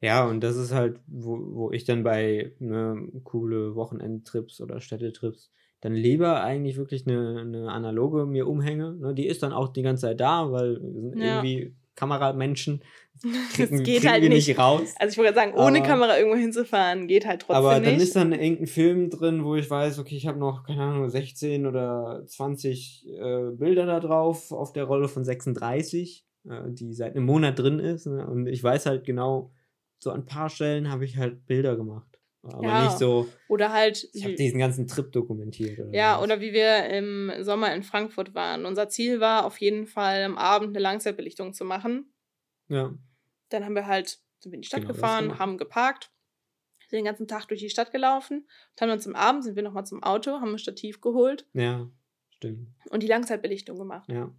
[0.00, 5.50] Ja, und das ist halt, wo, wo ich dann bei ne, coole Wochenendtrips oder Städtetrips
[5.84, 8.94] dann lieber eigentlich wirklich eine, eine analoge mir umhänge.
[8.94, 9.12] Ne?
[9.12, 11.42] Die ist dann auch die ganze Zeit da, weil wir sind ja.
[11.42, 12.82] irgendwie Kameramenschen.
[13.52, 14.48] Kriegen, das geht halt nicht.
[14.48, 14.58] nicht.
[14.58, 14.94] raus.
[14.98, 17.86] Also ich wollte sagen, ohne aber, Kamera irgendwo hinzufahren, geht halt trotzdem aber nicht.
[17.86, 20.84] Aber dann ist dann irgendein Film drin, wo ich weiß, okay, ich habe noch, keine
[20.84, 26.94] Ahnung, 16 oder 20 äh, Bilder da drauf auf der Rolle von 36, äh, die
[26.94, 28.06] seit einem Monat drin ist.
[28.06, 28.26] Ne?
[28.26, 29.52] Und ich weiß halt genau,
[29.98, 32.13] so an ein paar Stellen habe ich halt Bilder gemacht.
[32.44, 33.26] Aber ja, nicht so.
[33.48, 34.08] Oder halt.
[34.12, 35.78] Ich habe diesen ganzen Trip dokumentiert.
[35.78, 36.24] Oder ja, was.
[36.24, 38.66] oder wie wir im Sommer in Frankfurt waren.
[38.66, 42.12] Unser Ziel war auf jeden Fall am Abend eine Langzeitbelichtung zu machen.
[42.68, 42.94] Ja.
[43.48, 46.10] Dann haben wir halt, sind wir in die Stadt genau, gefahren, haben geparkt,
[46.88, 48.46] sind den ganzen Tag durch die Stadt gelaufen.
[48.76, 51.46] Dann uns am Abend sind wir nochmal zum Auto, haben ein Stativ geholt.
[51.54, 51.90] Ja,
[52.30, 52.68] stimmt.
[52.90, 54.08] Und die Langzeitbelichtung gemacht.
[54.10, 54.34] Ja.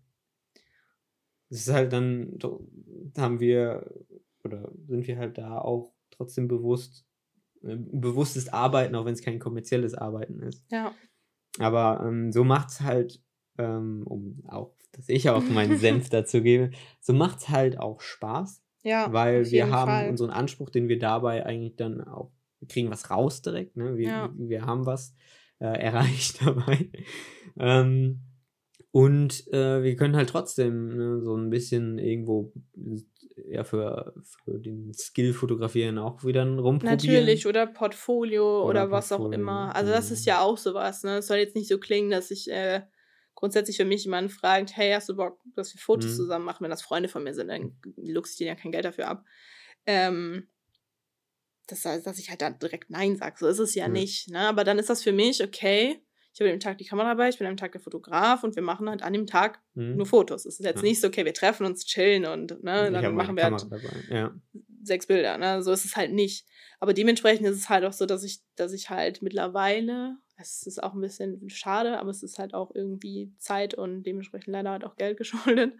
[1.49, 2.37] Das ist halt dann,
[3.17, 3.89] haben wir,
[4.43, 7.05] oder sind wir halt da auch trotzdem bewusst
[7.65, 10.63] bewusstes Arbeiten, auch wenn es kein kommerzielles Arbeiten ist.
[10.71, 10.93] Ja.
[11.59, 13.21] Aber ähm, so macht es halt,
[13.57, 18.01] ähm, um auch, dass ich auch meinen Senf dazu gebe, so macht es halt auch
[18.01, 18.61] Spaß.
[18.83, 19.11] Ja.
[19.11, 20.09] Weil wir haben Fall.
[20.09, 22.31] unseren Anspruch, den wir dabei eigentlich dann auch,
[22.69, 23.97] kriegen was raus direkt, ne?
[23.97, 24.33] Wir, ja.
[24.37, 25.15] wir haben was
[25.59, 26.89] äh, erreicht dabei.
[27.57, 28.21] ähm,
[28.95, 32.53] und äh, wir können halt trotzdem ne, so ein bisschen irgendwo
[33.49, 34.13] ja für,
[34.45, 36.95] für den Skill fotografieren auch wieder rumprobieren.
[36.95, 39.27] Natürlich, oder Portfolio oder, oder was Portfolio.
[39.27, 39.75] auch immer.
[39.75, 41.17] Also das ist ja auch sowas, ne?
[41.17, 42.83] Es soll jetzt nicht so klingen, dass ich äh,
[43.33, 46.15] grundsätzlich für mich jemanden fragt, hey, hast du Bock, dass wir Fotos mhm.
[46.15, 46.63] zusammen machen?
[46.63, 49.25] Wenn das Freunde von mir sind, dann luchse ich denen ja kein Geld dafür ab.
[49.85, 50.47] Ähm,
[51.67, 53.35] das heißt, dass ich halt dann direkt Nein sage.
[53.39, 53.93] So ist es ja mhm.
[53.93, 54.29] nicht.
[54.29, 54.39] Ne?
[54.39, 56.01] Aber dann ist das für mich, okay,
[56.35, 58.43] ich habe an dem Tag die Kamera dabei, ich bin an dem Tag der Fotograf
[58.43, 59.95] und wir machen halt an dem Tag mhm.
[59.95, 60.45] nur Fotos.
[60.45, 60.89] Es ist jetzt ja.
[60.89, 63.65] nicht so, okay, wir treffen uns, chillen und ne, dann machen wir halt
[64.09, 64.35] ja.
[64.83, 65.37] sechs Bilder.
[65.37, 65.63] Ne?
[65.63, 66.45] So ist es halt nicht.
[66.81, 70.83] Aber dementsprechend ist es halt auch so, dass ich, dass ich halt mittlerweile, es ist
[70.83, 74.83] auch ein bisschen schade, aber es ist halt auch irgendwie Zeit und dementsprechend leider halt
[74.83, 75.73] auch Geld geschuldet,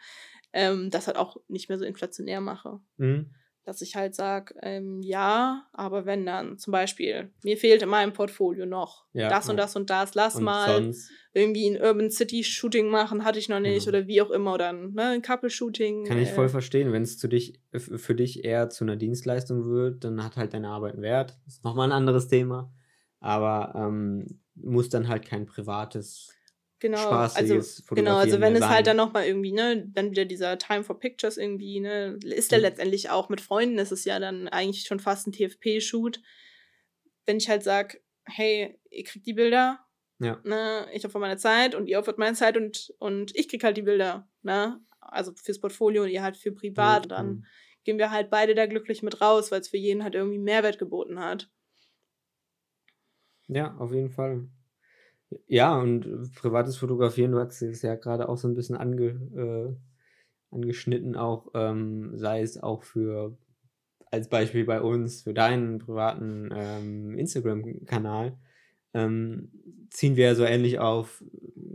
[0.53, 2.79] ähm, das halt auch nicht mehr so inflationär mache.
[2.95, 3.29] Mhm
[3.65, 8.13] dass ich halt sage, ähm, ja, aber wenn dann zum Beispiel, mir fehlt in meinem
[8.13, 10.91] Portfolio noch ja, das und das und das, lass und mal
[11.33, 13.97] irgendwie ein Urban City Shooting machen, hatte ich noch nicht genau.
[13.97, 16.05] oder wie auch immer oder ein, ne, ein Couple Shooting.
[16.05, 20.03] Kann ich voll äh, verstehen, wenn es dich, für dich eher zu einer Dienstleistung wird,
[20.03, 21.35] dann hat halt deine Arbeit einen Wert.
[21.45, 22.71] Das ist nochmal ein anderes Thema,
[23.19, 26.34] aber ähm, muss dann halt kein privates
[26.79, 30.57] genau, spaßiges also, Genau, also wenn es halt dann nochmal irgendwie, ne, dann wieder dieser
[30.57, 32.63] Time for Pictures irgendwie, ne, ist ja mhm.
[32.63, 36.21] letztendlich auch mit Freunden, ist es ja dann eigentlich schon fast ein TFP-Shoot.
[37.25, 39.79] Wenn ich halt sage, hey, ihr kriegt die Bilder,
[40.19, 40.39] ja.
[40.43, 43.77] ne, ich opfer meine Zeit und ihr opfert meine Zeit und, und ich krieg halt
[43.77, 47.09] die Bilder, ne, also fürs Portfolio und ihr halt für privat, mhm.
[47.09, 47.45] dann
[47.83, 50.79] gehen wir halt beide da glücklich mit raus, weil es für jeden halt irgendwie Mehrwert
[50.79, 51.49] geboten hat.
[53.47, 54.49] Ja, auf jeden Fall.
[55.47, 59.05] Ja, und äh, privates Fotografieren, du hast es ja gerade auch so ein bisschen ange,
[59.35, 59.75] äh,
[60.55, 63.37] angeschnitten, auch ähm, sei es auch für,
[64.11, 68.37] als Beispiel bei uns, für deinen privaten ähm, Instagram-Kanal,
[68.93, 69.51] ähm,
[69.89, 71.23] ziehen wir ja so ähnlich auf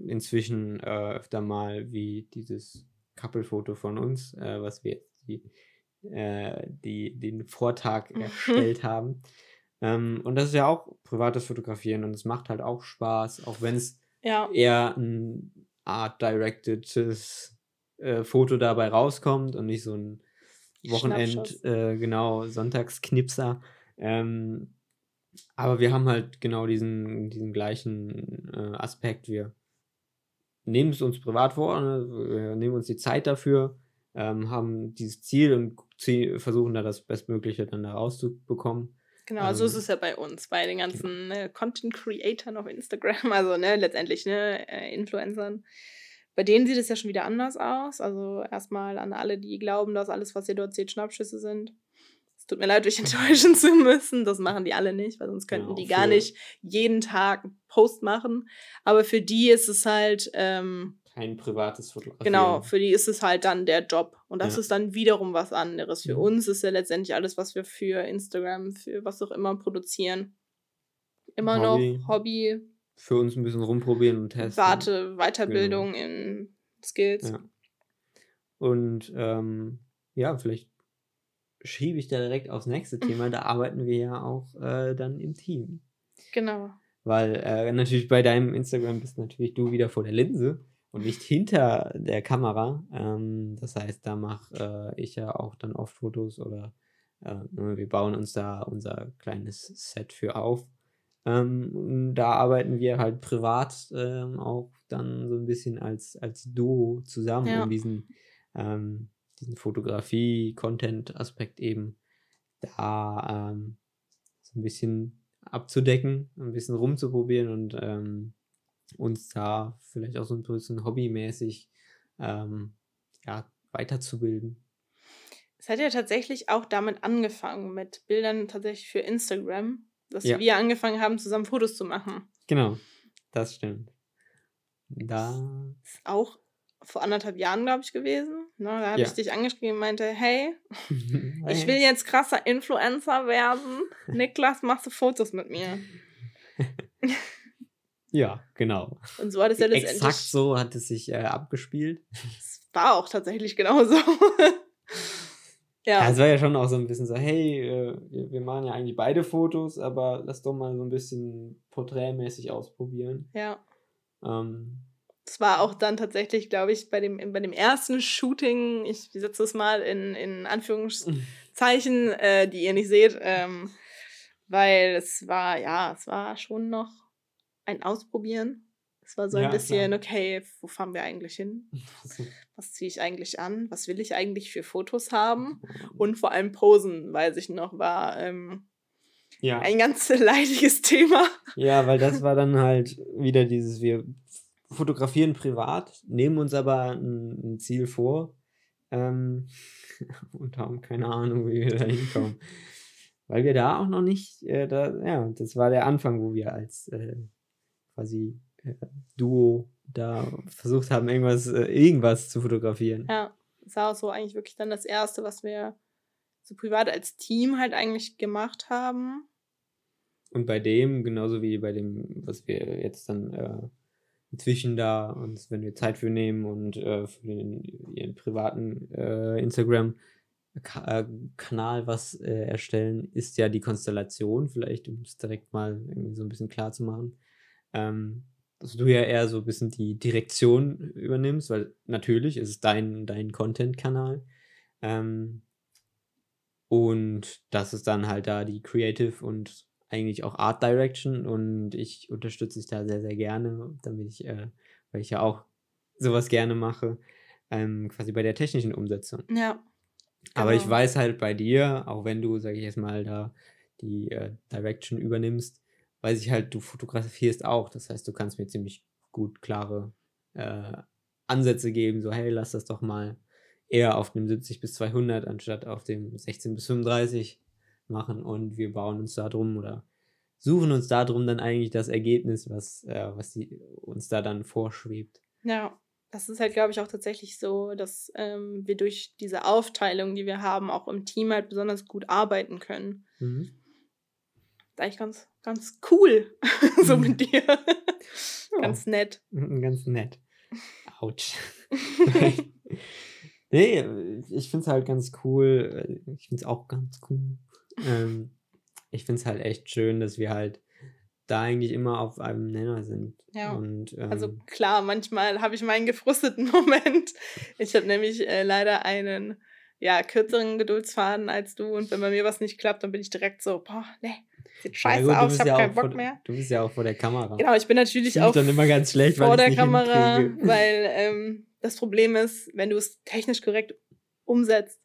[0.06, 2.86] inzwischen äh, öfter mal wie dieses
[3.16, 5.42] Couple-Foto von uns, äh, was wir jetzt die,
[6.10, 9.22] äh, die, den Vortag erstellt haben.
[9.80, 13.60] Ähm, und das ist ja auch privates Fotografieren und es macht halt auch Spaß, auch
[13.60, 14.50] wenn es ja.
[14.52, 17.58] eher ein art-directedes
[17.98, 20.22] äh, Foto dabei rauskommt und nicht so ein
[20.88, 23.60] Wochenend, äh, genau, Sonntagsknipser.
[23.98, 24.74] Ähm,
[25.54, 29.28] aber wir haben halt genau diesen, diesen gleichen äh, Aspekt.
[29.28, 29.54] Wir
[30.64, 32.08] nehmen es uns privat vor, ne?
[32.08, 33.78] wir nehmen uns die Zeit dafür,
[34.14, 35.80] ähm, haben dieses Ziel und
[36.40, 38.94] versuchen da das Bestmögliche dann da rauszubekommen.
[39.30, 42.66] Genau, so ist Ähm, es ja bei uns, bei den ganzen ne, Content Creatern auf
[42.66, 45.64] Instagram, also ne, letztendlich ne, äh, Influencern.
[46.34, 48.00] Bei denen sieht es ja schon wieder anders aus.
[48.00, 51.72] Also erstmal an alle, die glauben, dass alles, was ihr dort seht, Schnappschüsse sind.
[52.36, 54.24] Es tut mir leid, euch enttäuschen zu müssen.
[54.24, 57.60] Das machen die alle nicht, weil sonst könnten Genau, die gar nicht jeden Tag einen
[57.68, 58.48] Post machen.
[58.82, 62.24] Aber für die ist es halt, ähm, Kein privates Fotografieren.
[62.32, 64.16] Genau, für die ist es halt dann der Job.
[64.28, 64.60] Und das Ja.
[64.60, 66.02] ist dann wiederum was anderes.
[66.02, 66.20] Für Mhm.
[66.22, 70.36] uns ist ja letztendlich alles, was wir für Instagram, für was auch immer produzieren.
[71.36, 71.98] Immer Hobby.
[71.98, 72.60] noch Hobby,
[72.96, 74.62] Für uns ein bisschen rumprobieren und testen.
[74.62, 77.30] Warte, Weiterbildung in Skills.
[77.30, 77.40] Ja.
[78.58, 79.78] Und ähm,
[80.14, 80.68] ja, vielleicht
[81.62, 83.30] schiebe ich da direkt aufs nächste Thema.
[83.30, 85.80] Da arbeiten wir ja auch äh, dann im Team.
[86.32, 86.70] Genau.
[87.04, 91.22] Weil äh, natürlich bei deinem Instagram bist natürlich du wieder vor der Linse und nicht
[91.22, 92.84] hinter der Kamera.
[92.92, 96.72] Ähm, das heißt, da mache äh, ich ja auch dann oft Fotos oder
[97.20, 100.66] äh, ne, wir bauen uns da unser kleines Set für auf.
[101.26, 107.02] Ähm, da arbeiten wir halt privat ähm, auch dann so ein bisschen als, als Duo
[107.02, 107.54] zusammen, Ja.
[107.54, 108.08] um diesen,
[108.54, 111.98] ähm, diesen Fotografie-Content-Aspekt eben
[112.60, 113.76] da ähm,
[114.42, 118.34] so ein bisschen abzudecken, ein bisschen rumzuprobieren und ähm,
[118.98, 121.68] uns da vielleicht auch so ein bisschen hobbymäßig
[122.18, 122.74] ähm,
[123.26, 124.64] ja, weiterzubilden.
[125.58, 130.38] Es hat ja tatsächlich auch damit angefangen, mit Bildern tatsächlich für Instagram, dass Ja.
[130.38, 132.32] wir angefangen haben, zusammen Fotos zu machen.
[132.46, 132.78] Genau,
[133.32, 133.92] das stimmt.
[134.88, 136.38] Da, Ist auch
[136.82, 138.46] vor anderthalb Jahren, glaube ich, gewesen.
[138.56, 139.06] Ne, da habe Ja.
[139.06, 140.54] ich dich angeschrieben und meinte, hey,
[141.48, 143.82] ich will jetzt krasser Influencer werden.
[144.08, 145.78] Niklas, machst du Fotos mit mir?
[148.12, 148.98] Ja, genau.
[149.18, 149.96] Und so hat es ja letztendlich.
[149.96, 152.02] Exakt so hat es sich äh, abgespielt.
[152.38, 153.94] Es war auch tatsächlich genauso.
[155.86, 156.00] Ja.
[156.04, 156.10] ja.
[156.10, 158.96] es war ja schon auch so ein bisschen so, hey, äh, wir, machen ja eigentlich
[158.96, 163.30] beide Fotos, aber lass doch mal so ein bisschen porträtmäßig ausprobieren.
[163.32, 163.58] ja.
[164.22, 164.78] Ähm,
[165.24, 169.42] Es war auch dann tatsächlich, glaube ich, bei dem, bei dem ersten Shooting, ich setze
[169.42, 173.70] es mal in, in Anführungszeichen, äh, die ihr nicht seht, ähm,
[174.48, 176.90] weil es war, ja, es war schon noch
[177.70, 178.66] ein Ausprobieren.
[179.04, 179.98] Es war so ein Ja, bisschen, klar.
[179.98, 181.68] okay, wo fahren wir eigentlich hin?
[182.56, 183.70] Was ziehe ich eigentlich an?
[183.70, 185.60] Was will ich eigentlich für Fotos haben?
[185.96, 188.68] Und vor allem Posen, weiß ich noch, war ähm,
[189.40, 189.58] ja.
[189.60, 191.26] ein ganz leidiges Thema.
[191.56, 194.04] Ja, weil das war dann halt wieder dieses, wir
[194.70, 198.34] fotografieren privat, nehmen uns aber ein, ein Ziel vor
[198.92, 199.48] ähm,
[200.32, 202.38] und haben keine Ahnung, wie wir da hinkommen.
[203.26, 206.52] weil wir da auch noch nicht, äh, da, ja, das war der Anfang, wo wir
[206.52, 207.16] als äh,
[208.00, 208.74] quasi äh,
[209.16, 213.06] Duo da versucht haben, irgendwas, äh, irgendwas zu fotografieren.
[213.08, 215.76] Ja, das war auch so eigentlich wirklich dann das Erste, was wir
[216.42, 219.28] so privat als Team halt eigentlich gemacht haben.
[220.30, 223.68] Und bei dem, genauso wie bei dem, was wir jetzt dann äh,
[224.30, 229.42] inzwischen da uns, wenn wir Zeit für nehmen und äh, für den, ihren privaten äh,
[229.42, 236.22] Instagram-Kanal was äh, erstellen, ist ja die Konstellation, vielleicht um es direkt mal irgendwie so
[236.22, 237.18] ein bisschen klar zu machen.
[237.72, 238.24] Ähm,
[238.58, 243.06] dass du ja eher so ein bisschen die Direktion übernimmst, weil natürlich ist es dein,
[243.06, 244.22] dein Content-Kanal.
[244.82, 245.42] Ähm,
[246.68, 252.10] und das ist dann halt da die Creative und eigentlich auch Art Direction und ich
[252.10, 254.48] unterstütze dich da sehr, sehr gerne, damit ich, äh,
[254.92, 255.44] weil ich ja auch
[255.98, 256.98] sowas gerne mache,
[257.50, 259.24] ähm, quasi bei der technischen Umsetzung.
[259.34, 259.62] Ja.
[260.34, 260.72] Aber ich genau.
[260.72, 263.34] weiß halt bei dir, auch wenn du, sage ich jetzt mal, da
[263.80, 265.60] die äh, Direction übernimmst,
[266.02, 267.68] weiß ich halt, du fotografierst auch.
[267.68, 269.92] Das heißt, du kannst mir ziemlich gut klare
[270.34, 270.72] äh,
[271.26, 273.16] Ansätze geben, so hey, lass das doch mal
[273.68, 277.40] eher auf dem 70 bis 200 anstatt auf dem 16 bis 35
[277.88, 279.84] machen und wir bauen uns da drum oder
[280.38, 283.48] suchen uns da drum dann eigentlich das Ergebnis, was, äh, was die,
[283.82, 285.20] uns da dann vorschwebt.
[285.42, 285.78] Ja,
[286.10, 290.26] das ist halt, glaube ich, auch tatsächlich so, dass ähm, wir durch diese Aufteilung, die
[290.26, 293.06] wir haben, auch im Team halt besonders gut arbeiten können.
[293.20, 293.50] Mhm.
[294.80, 296.36] Eigentlich ganz, ganz cool,
[296.84, 297.02] so Mhm.
[297.02, 297.42] mit dir.
[297.46, 298.60] Ja.
[298.60, 299.22] Ganz nett.
[299.30, 300.18] Ganz nett.
[300.98, 301.34] Autsch.
[303.50, 303.84] nee,
[304.30, 306.02] ich finde es halt ganz cool.
[306.16, 307.38] Ich finde es auch ganz cool.
[307.86, 308.30] Ähm,
[308.90, 310.60] ich finde es halt echt schön, dass wir halt
[311.26, 313.16] da eigentlich immer auf einem Nenner sind.
[313.32, 313.52] Ja.
[313.52, 317.12] Und, ähm, Also klar, manchmal habe ich meinen gefrusteten Moment.
[317.58, 319.40] Ich habe nämlich äh, leider einen
[319.80, 323.10] ja, kürzeren Geduldsfaden als du und wenn bei mir was nicht klappt, dann bin ich
[323.10, 324.14] direkt so, boah, nee,
[324.62, 326.20] sieht scheiße gut, aus, ich habe ja keinen Bock vor, mehr.
[326.24, 327.36] Du bist ja auch vor der Kamera.
[327.36, 330.38] Genau, ich bin natürlich mich auch dann immer ganz schlecht, vor der Kamera, hinkriege.
[330.46, 333.74] weil ähm, das Problem ist, wenn du es technisch korrekt
[334.24, 334.80] umsetzt,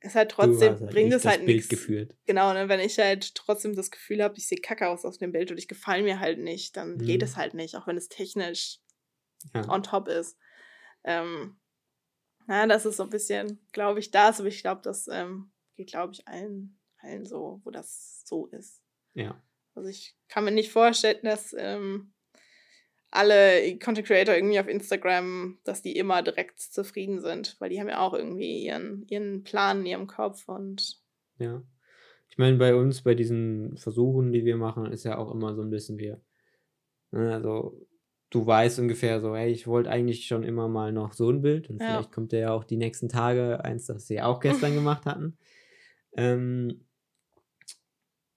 [0.00, 1.86] ist halt trotzdem, halt bringt es halt nichts.
[2.26, 5.32] Genau, ne, wenn ich halt trotzdem das Gefühl habe, ich sehe kacke aus auf dem
[5.32, 7.24] Bild und ich gefalle mir halt nicht, dann geht Mhm.
[7.26, 8.80] es halt nicht, auch wenn es technisch
[9.54, 9.68] Ja.
[9.68, 10.38] on top ist.
[11.04, 11.56] Ähm,
[12.46, 15.88] na, das ist so ein bisschen, glaube ich, das, aber ich glaube, das ähm, geht,
[15.88, 18.82] glaube ich, allen, allen so, wo das so ist.
[19.14, 19.40] ja.
[19.76, 22.12] Also ich kann mir nicht vorstellen, dass ähm,
[23.10, 27.88] alle Content Creator irgendwie auf Instagram, dass die immer direkt zufrieden sind, weil die haben
[27.88, 31.00] ja auch irgendwie ihren, ihren Plan in ihrem Kopf und
[31.38, 31.62] Ja.
[32.28, 35.62] Ich meine, bei uns, bei diesen Versuchen, die wir machen, ist ja auch immer so
[35.62, 36.20] ein bisschen wir.
[37.12, 37.86] Ne, also,
[38.30, 41.70] du weißt ungefähr so, hey, ich wollte eigentlich schon immer mal noch so ein Bild
[41.70, 41.84] und Ja.
[41.84, 45.38] vielleicht kommt ja auch die nächsten Tage eins, das sie auch gestern gemacht hatten.
[46.16, 46.86] Ähm,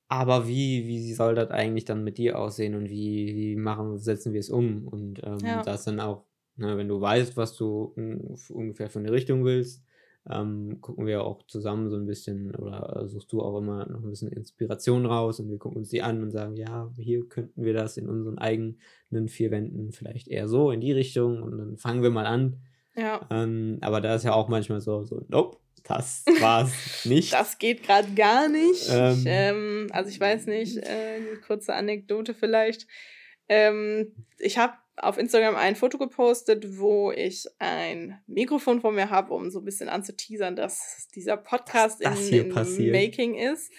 [0.09, 4.33] aber wie, wie soll das eigentlich dann mit dir aussehen und wie, wie machen, setzen
[4.33, 4.87] wir es um?
[4.87, 5.63] Und ähm, Ja.
[5.63, 9.83] das dann auch, ne, wenn du weißt, was du un- ungefähr für eine Richtung willst,
[10.29, 14.03] ähm, gucken wir auch zusammen so ein bisschen oder äh, suchst du auch immer noch
[14.03, 17.63] ein bisschen Inspiration raus und wir gucken uns die an und sagen, ja, hier könnten
[17.63, 21.77] wir das in unseren eigenen vier Wänden vielleicht eher so in die Richtung und dann
[21.77, 22.57] fangen wir mal an.
[22.95, 26.73] ja, Ähm, aber da ist ja auch manchmal so, so, nope, das war's
[27.05, 27.31] nicht.
[27.31, 28.89] das geht gerade gar nicht.
[28.91, 29.13] Ähm.
[29.13, 32.87] ich, ähm, also ich weiß nicht, äh, eine kurze Anekdote vielleicht.
[33.49, 39.33] Ähm, ich habe auf Instagram ein Foto gepostet, wo ich ein Mikrofon vor mir habe,
[39.33, 42.91] um so ein bisschen anzuteasern, dass dieser Podcast das in, in.
[42.91, 43.71] Making ist.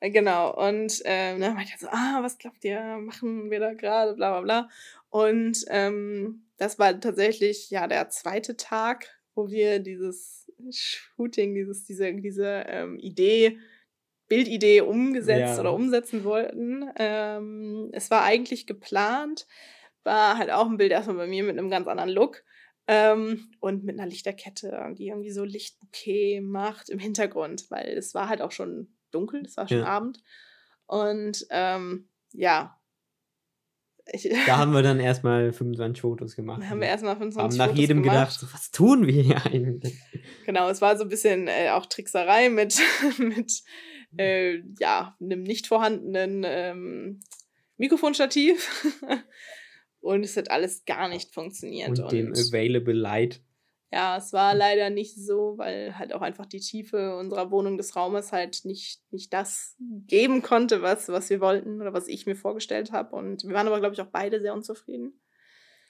[0.00, 3.74] Äh, Genau, und ähm, dann meinte er so, ah, was glaubt ihr, machen wir da
[3.74, 4.68] gerade, bla bla bla.
[5.10, 12.12] Und ähm, das war tatsächlich ja der zweite Tag, wo wir dieses Shooting, dieses, diese,
[12.14, 13.58] diese ähm, Idee,
[14.28, 15.60] Bildidee umgesetzt Ja.
[15.60, 16.88] oder umsetzen wollten.
[16.96, 19.46] Ähm, es war eigentlich geplant,
[20.08, 22.42] war halt auch ein Bild erstmal bei mir mit einem ganz anderen Look.
[22.90, 28.30] Ähm, und mit einer Lichterkette, die irgendwie so Lichtbouquet macht im Hintergrund, weil es war
[28.30, 29.84] halt auch schon dunkel, es war schon Ja.
[29.84, 30.22] Abend.
[30.86, 32.80] Und ähm, ja.
[34.10, 36.62] Ich, Da haben wir dann erstmal 25 Fotos gemacht.
[36.64, 38.16] haben wir erstmal haben 25 nach Fotos jedem gemacht.
[38.16, 40.00] gedacht, so, was tun wir hier eigentlich?
[40.46, 42.80] Genau, es war so ein bisschen äh, auch Trickserei mit,
[43.18, 43.52] mit
[44.16, 47.20] äh, ja, einem nicht vorhandenen ähm,
[47.76, 48.96] Mikrofonstativ.
[50.00, 51.98] und es hat alles gar nicht funktioniert.
[51.98, 53.40] Und dem Available Light.
[53.92, 57.96] ja, es war leider nicht so, weil halt auch einfach die Tiefe unserer Wohnung des
[57.96, 62.36] Raumes halt nicht, nicht das geben konnte, was, was wir wollten oder was ich mir
[62.36, 63.16] vorgestellt habe.
[63.16, 65.18] Und wir waren aber, glaube ich, auch beide sehr unzufrieden.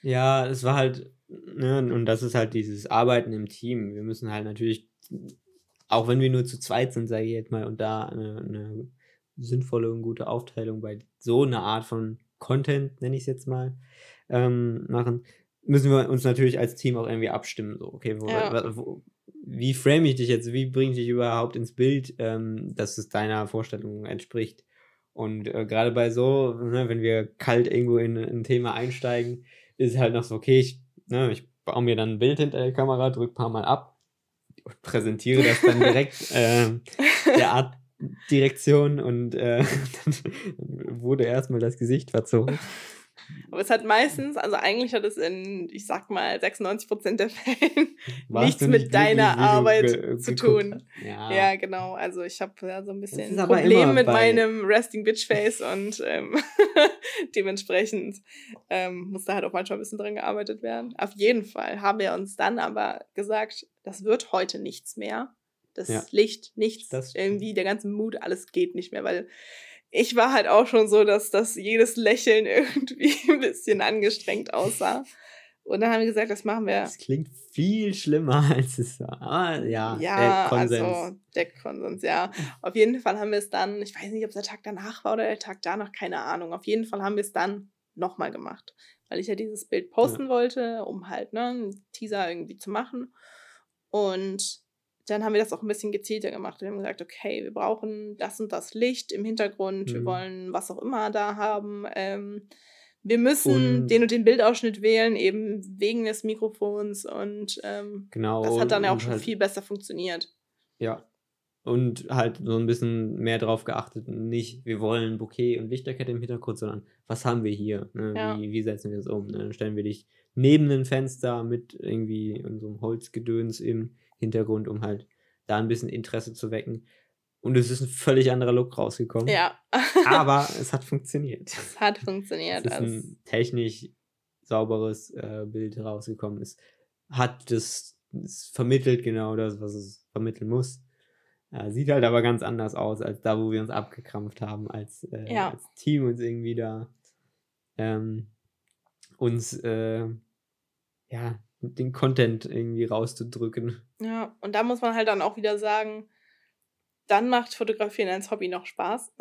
[0.01, 3.93] Ja, es war halt, ne, und das ist halt dieses Arbeiten im Team.
[3.95, 4.89] Wir müssen halt natürlich,
[5.89, 8.87] auch wenn wir nur zu zweit sind, sage ich jetzt mal, und da eine, eine
[9.35, 13.75] sinnvolle und gute Aufteilung bei so einer Art von Content, nenne ich es jetzt mal,
[14.29, 15.23] ähm, machen,
[15.63, 17.77] müssen wir uns natürlich als Team auch irgendwie abstimmen.
[17.77, 18.75] So, okay, wo, Ja.
[18.75, 19.03] wo,
[19.43, 20.51] wie frame ich dich jetzt?
[20.51, 24.63] Wie bringe ich dich überhaupt ins Bild, ähm, dass es deiner Vorstellung entspricht?
[25.13, 29.45] Und äh, gerade bei so, ne, wenn wir kalt irgendwo in in ein Thema einsteigen,
[29.77, 32.73] ist halt noch so, okay, ich, ne, ich baue mir dann ein Bild hinter der
[32.73, 33.97] Kamera, drücke ein paar Mal ab
[34.63, 36.69] und präsentiere das dann direkt äh,
[37.37, 37.77] der Art
[38.29, 39.63] Direktion und äh,
[40.05, 42.57] dann wurde erstmal das Gesicht verzogen.
[43.51, 47.97] Aber es hat meistens, also eigentlich hat es in, ich sag mal, 96% der Fällen
[48.29, 50.83] Warst nichts mit deiner Arbeit zu tun.
[51.03, 51.31] Ja.
[51.31, 51.93] Ja, genau.
[51.93, 56.01] Also ich habe ja so ein bisschen ein Problem mit meinem Resting Bitch Face und
[56.05, 56.37] ähm,
[57.35, 58.17] dementsprechend
[58.69, 60.93] ähm, muss da halt auch manchmal ein bisschen dran gearbeitet werden.
[60.97, 65.33] Auf jeden Fall haben wir uns dann aber gesagt, das wird heute nichts mehr.
[65.79, 66.05] Das Ja.
[66.11, 69.27] Licht, nichts, Das irgendwie der ganze Mut, alles geht nicht mehr, weil
[69.91, 75.03] ich war halt auch schon so, dass das jedes Lächeln irgendwie ein bisschen angestrengt aussah.
[75.63, 79.21] Und dann haben wir gesagt, das machen wir Das klingt viel schlimmer, als es war.
[79.21, 80.81] Aber ja, ja, der Konsens.
[80.81, 82.31] also der Konsens, ja.
[82.61, 85.03] Auf jeden Fall haben wir es dann, ich weiß nicht, ob es der Tag danach
[85.05, 86.53] war oder der Tag danach, keine Ahnung.
[86.53, 88.75] Auf jeden Fall haben wir es dann nochmal gemacht,
[89.09, 93.13] weil ich ja dieses Bild posten wollte, um halt ne, einen Teaser irgendwie zu machen.
[93.91, 94.61] Und
[95.09, 96.61] dann haben wir das auch ein bisschen gezielter gemacht.
[96.61, 100.05] Wir haben gesagt, okay, wir brauchen das und das Licht im Hintergrund, wir Mhm.
[100.05, 101.85] wollen was auch immer da haben.
[101.95, 102.47] Ähm,
[103.03, 108.43] wir müssen Und- den und den Bildausschnitt wählen, eben wegen des Mikrofons und ähm, genau.
[108.43, 110.33] das hat dann ja auch schon halt- viel besser funktioniert.
[110.79, 111.05] Ja.
[111.63, 116.19] und halt so ein bisschen mehr drauf geachtet, nicht, wir wollen Bouquet und Lichterkette im
[116.19, 117.89] Hintergrund, sondern was haben wir hier?
[117.93, 118.13] Ne?
[118.15, 118.39] Ja.
[118.39, 119.27] Wie, wie setzen wir das um?
[119.27, 119.37] Ne?
[119.39, 124.67] Dann stellen wir dich neben ein Fenster mit irgendwie in so einem Holzgedöns im Hintergrund,
[124.67, 125.07] um halt
[125.47, 126.85] da ein bisschen Interesse zu wecken.
[127.41, 129.27] Und es ist ein völlig anderer Look rausgekommen.
[129.29, 129.57] Ja.
[130.05, 131.47] Aber es hat funktioniert.
[131.49, 132.65] es hat funktioniert.
[132.65, 133.87] Es ist Also, ein technisch
[134.43, 136.41] sauberes äh, Bild rausgekommen.
[136.41, 136.57] Es
[137.09, 140.81] hat das, es vermittelt genau das, was es vermitteln muss.
[141.51, 145.03] Äh, sieht halt aber ganz anders aus als da, wo wir uns abgekrampft haben, als,
[145.05, 145.51] äh, Ja.
[145.51, 146.89] als Team uns irgendwie da
[147.77, 148.27] ähm,
[149.17, 150.05] uns äh,
[151.09, 153.81] ja den Content irgendwie rauszudrücken.
[153.99, 156.07] ja, und da muss man halt dann auch wieder sagen,
[157.07, 159.11] dann macht Fotografieren als Hobby noch Spaß.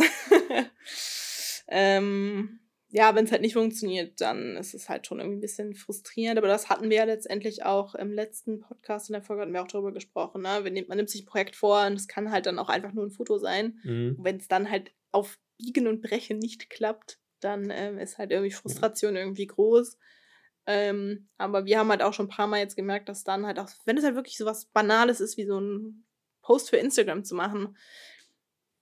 [1.68, 2.61] ähm,
[2.91, 6.39] ja, wenn es halt nicht funktioniert, dann ist es halt schon irgendwie ein bisschen frustrierend.
[6.39, 9.62] Aber das hatten wir ja letztendlich auch im letzten Podcast in der Folge hatten wir
[9.62, 10.43] auch darüber gesprochen.
[10.43, 10.61] Ne?
[10.62, 12.93] Wir nehmen, man nimmt sich ein Projekt vor und es kann halt dann auch einfach
[12.93, 13.78] nur ein Foto sein.
[13.82, 14.16] Mhm.
[14.20, 18.53] wenn es dann halt auf Biegen und Brechen nicht klappt, dann ähm, ist halt irgendwie
[18.53, 19.99] Frustration irgendwie groß.
[20.70, 23.58] Ähm, aber wir haben halt auch schon ein paar Mal jetzt gemerkt, dass dann halt
[23.58, 26.04] auch, wenn es halt wirklich so was Banales ist, wie so ein
[26.42, 27.74] Post für Instagram zu machen,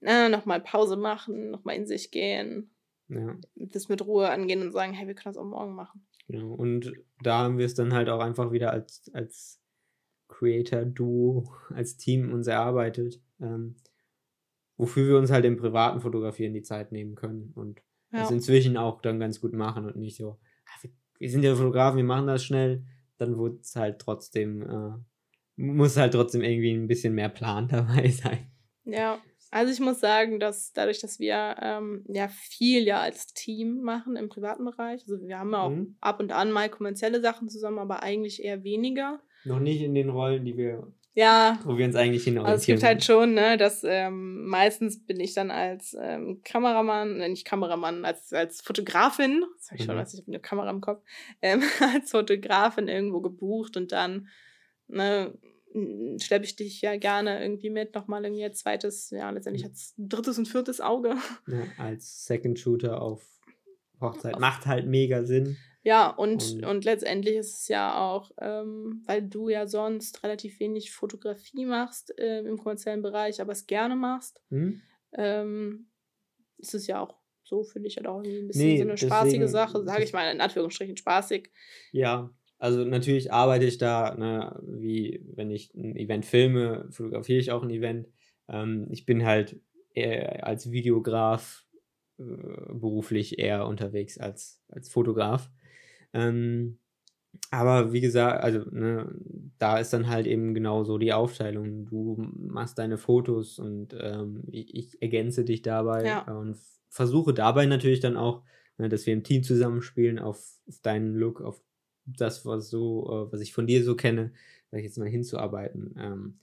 [0.01, 2.75] äh, nochmal Pause machen, nochmal in sich gehen,
[3.07, 3.37] Ja.
[3.55, 6.05] das mit Ruhe angehen und sagen, hey, wir können das auch morgen machen.
[6.27, 6.53] Genau.
[6.53, 6.91] Und
[7.23, 9.61] da haben wir es dann halt auch einfach wieder als, als
[10.27, 13.75] Creator-Duo, als Team uns erarbeitet, ähm,
[14.75, 17.79] wofür wir uns halt im privaten Fotografieren die Zeit nehmen können und
[18.11, 18.19] Ja.
[18.19, 20.46] das inzwischen auch dann ganz gut machen und nicht so, "Ah,
[21.19, 22.83] wir, sind ja Fotografen, wir machen das schnell,
[23.17, 24.97] dann wird es halt trotzdem, äh,
[25.55, 28.51] muss halt trotzdem irgendwie ein bisschen mehr Plan dabei sein.
[28.85, 29.19] Ja,
[29.51, 34.15] also ich muss sagen, dass dadurch, dass wir ähm, ja viel ja als Team machen
[34.15, 35.95] im privaten Bereich, also wir haben ja auch Mhm.
[36.01, 39.21] ab und an mal kommerzielle Sachen zusammen, aber eigentlich eher weniger.
[39.45, 42.65] Noch nicht in den Rollen, die wir, Ja, wo wir uns eigentlich hin also es
[42.67, 47.43] gibt halt schon, ne, dass ähm, meistens bin ich dann als ähm, Kameramann, äh, nicht
[47.43, 49.99] Kameramann, als, als Fotografin, das habe ich schon, Mhm.
[49.99, 51.03] was ich habe eine Kamera im Kopf,
[51.41, 51.61] ähm,
[51.95, 54.27] als Fotografin irgendwo gebucht und dann
[54.87, 55.33] ne,
[56.21, 59.69] schleppe ich dich ja gerne irgendwie mit, nochmal irgendwie als zweites, ja, letztendlich Mhm.
[59.69, 61.15] als drittes und viertes Auge.
[61.47, 63.23] ja, als Second Shooter auf
[63.99, 64.39] Hochzeit.
[64.39, 65.57] Macht halt mega Sinn.
[65.87, 70.59] Ja, und, Und- und letztendlich ist es ja auch, ähm, weil du ja sonst relativ
[70.59, 74.81] wenig Fotografie machst äh, im kommerziellen Bereich, aber es gerne machst, Hm?
[75.13, 75.87] ähm,
[76.57, 78.97] ist es ja auch so, finde ich, halt auch irgendwie ein bisschen Nee, so eine
[78.97, 81.51] spaßige deswegen- Sache, sage ich mal in Anführungsstrichen spaßig.
[81.93, 87.51] Ja, also natürlich arbeite ich da, ne, wie wenn ich ein Event filme, fotografiere ich
[87.53, 88.09] auch ein Event.
[88.49, 89.57] Ähm, ich bin halt
[89.93, 91.65] eher als Videograf
[92.19, 92.23] äh,
[92.73, 95.49] beruflich eher unterwegs als, als Fotograf.
[96.13, 96.79] Ähm,
[97.51, 99.13] aber wie gesagt, also ne,
[99.57, 101.85] da ist dann halt eben genau so die Aufteilung.
[101.85, 106.21] Du machst deine Fotos und ähm, ich, ich ergänze dich dabei Ja.
[106.21, 106.57] und
[106.89, 108.43] versuche dabei natürlich dann auch,
[108.77, 111.61] ne, dass wir im Team zusammenspielen auf, auf deinen Look, auf
[112.05, 114.31] das, was so, äh, was ich von dir so kenne,
[114.71, 115.95] sag ich jetzt mal hinzuarbeiten.
[115.97, 116.39] Ähm,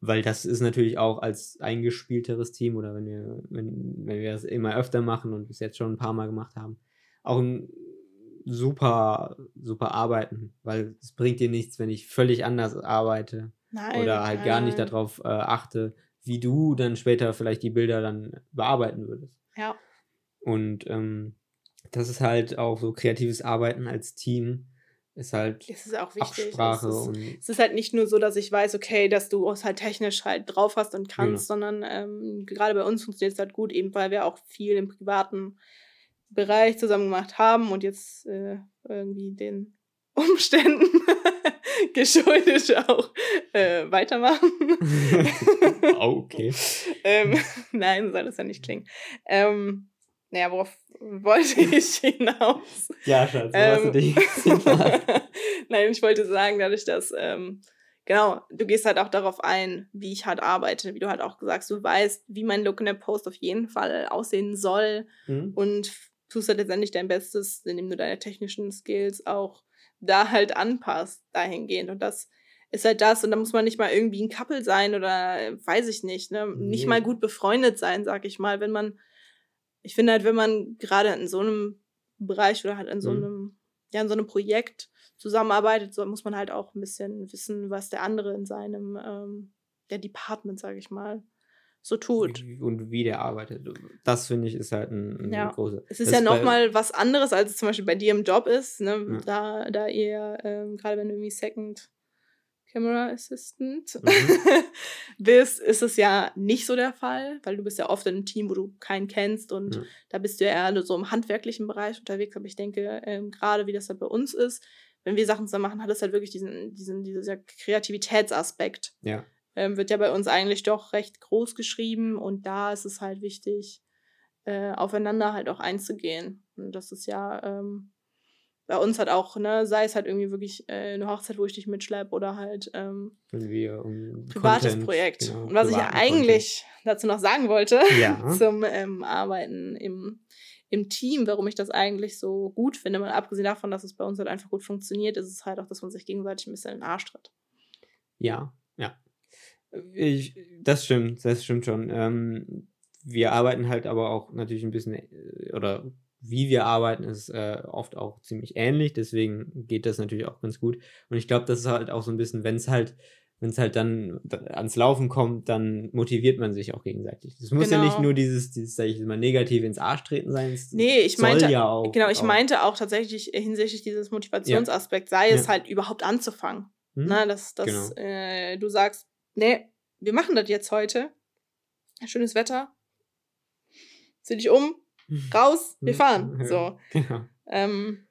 [0.00, 4.44] weil das ist natürlich auch als eingespielteres Team oder wenn wir, wenn, wenn wir das
[4.44, 6.78] immer öfter machen und bis jetzt schon ein paar Mal gemacht haben,
[7.22, 7.70] auch ein
[8.44, 14.02] super, super Arbeiten, weil es bringt dir nichts, wenn ich völlig anders arbeite Nein.
[14.02, 14.86] oder halt gar nicht nein.
[14.86, 19.38] darauf äh, achte, wie du dann später vielleicht die Bilder dann bearbeiten würdest.
[19.56, 19.76] Ja,
[20.40, 21.34] Und ähm,
[21.90, 24.66] das ist halt auch so kreatives Arbeiten als Team,
[25.14, 26.46] ist halt es ist auch wichtig.
[26.46, 29.28] Absprache es ist, und es ist halt nicht nur so, dass ich weiß, okay, dass
[29.28, 31.66] du es halt technisch halt drauf hast und kannst, Genau.
[31.70, 34.88] sondern ähm, gerade bei uns funktioniert es halt gut, eben weil wir auch viel im
[34.88, 35.56] privaten
[36.34, 38.58] Bereich zusammen gemacht haben und jetzt äh,
[38.88, 39.76] irgendwie den
[40.14, 40.86] Umständen
[41.94, 43.12] geschuldet auch
[43.52, 44.50] äh, weitermachen.
[45.98, 46.52] okay.
[47.04, 47.36] ähm,
[47.72, 48.86] nein, soll das ja nicht klingen.
[49.26, 49.90] Ähm,
[50.30, 52.88] naja, worauf wollte ich hinaus?
[53.04, 54.16] Ja, Schatz, wo hast du Ähm, dich?
[55.68, 57.60] Nein, ich wollte sagen, dadurch, dass, ähm,
[58.04, 61.38] genau, du gehst halt auch darauf ein, wie ich halt arbeite, wie du halt auch
[61.38, 65.06] gesagt hast, du weißt, wie mein Look in der Post auf jeden Fall aussehen soll
[65.26, 65.52] Hm?
[65.54, 65.92] und
[66.34, 69.62] tust halt letztendlich dein Bestes, indem du deine technischen Skills auch
[70.00, 71.90] da halt anpasst, dahingehend.
[71.90, 72.28] Und das
[72.72, 75.66] ist halt das, und da muss man nicht mal irgendwie ein Couple sein oder äh,
[75.66, 76.46] weiß ich nicht, ne?
[76.46, 76.88] Nicht Nee.
[76.88, 78.98] mal gut befreundet sein, sag ich mal, wenn man,
[79.82, 81.80] ich finde halt, wenn man gerade in so einem
[82.18, 83.16] Bereich oder halt in so Mhm.
[83.16, 83.58] einem,
[83.92, 87.90] ja, in so einem Projekt zusammenarbeitet, so muss man halt auch ein bisschen wissen, was
[87.90, 89.54] der andere in seinem, ähm,
[89.90, 91.22] der Department, sag ich mal,
[91.86, 92.42] so tut.
[92.60, 93.68] Und wie der arbeitet.
[94.04, 95.50] Das finde ich ist halt ein, ein Ja.
[95.50, 95.82] großer.
[95.88, 98.46] Es ist das ja nochmal was anderes, als es zum Beispiel bei dir im Job
[98.46, 99.06] ist, ne?
[99.10, 99.18] Ja.
[99.26, 101.90] Da, da ihr, ähm, gerade wenn du irgendwie Second,
[102.72, 104.08] Camera Assistant mhm.
[105.18, 108.24] bist, ist es ja nicht so der Fall, weil du bist ja oft in einem
[108.24, 109.84] Team, wo du keinen kennst und mhm.
[110.08, 112.34] da bist du ja eher so im handwerklichen Bereich unterwegs.
[112.34, 114.64] Aber ich denke, ähm, gerade wie das halt bei uns ist,
[115.04, 118.94] wenn wir Sachen zusammen machen, hat es halt wirklich diesen, diesen, dieser Kreativitätsaspekt.
[119.02, 119.24] Ja.
[119.56, 123.20] Ähm, wird ja bei uns eigentlich doch recht groß geschrieben und da ist es halt
[123.22, 123.82] wichtig,
[124.44, 126.44] äh, aufeinander halt auch einzugehen.
[126.56, 127.92] Und das ist ja ähm,
[128.66, 131.52] bei uns halt auch, ne, sei es halt irgendwie wirklich äh, eine Hochzeit, wo ich
[131.52, 135.28] dich mitschleppe oder halt ähm, wir um privates Content, Projekt.
[135.28, 136.86] Genau, und was ich ja eigentlich Content.
[136.86, 138.28] dazu noch sagen wollte, ja.
[138.38, 140.24] zum ähm, Arbeiten im,
[140.70, 144.04] im Team, warum ich das eigentlich so gut finde, mal abgesehen davon, dass es bei
[144.04, 146.72] uns halt einfach gut funktioniert, ist es halt auch, dass man sich gegenseitig ein bisschen
[146.72, 147.32] in den Arsch tritt.
[148.18, 148.98] Ja, ja.
[149.92, 151.90] Ich, das stimmt, das stimmt schon.
[151.90, 152.68] Ähm,
[153.04, 155.84] wir arbeiten halt aber auch natürlich ein bisschen, äh, oder
[156.26, 158.94] wie wir arbeiten, ist äh, oft auch ziemlich ähnlich.
[158.94, 160.78] Deswegen geht das natürlich auch ganz gut.
[161.10, 162.96] Und ich glaube, das ist halt auch so ein bisschen, wenn es halt,
[163.40, 167.38] wenn es halt dann ans Laufen kommt, dann motiviert man sich auch gegenseitig.
[167.40, 167.76] Es muss genau.
[167.76, 168.04] ja nicht genau.
[168.04, 170.52] nur dieses, dieses, sag ich mal, negativ ins Arsch treten sein.
[170.52, 172.24] Es nee, ich meinte, ja auch, genau, ich auch.
[172.24, 175.18] meinte auch tatsächlich hinsichtlich dieses Motivationsaspekt, ja.
[175.18, 175.48] sei es ja.
[175.48, 176.70] halt überhaupt anzufangen.
[176.94, 177.06] Hm?
[177.06, 178.08] Na, dass, dass genau.
[178.08, 179.68] äh, du sagst, nee,
[180.00, 181.12] wir machen das jetzt heute.
[182.06, 182.74] Schönes Wetter.
[184.22, 184.74] Zieh dich um,
[185.32, 186.44] raus, wir fahren.
[186.46, 186.78] So.
[186.92, 187.28] Ja.
[187.46, 188.06] Ähm,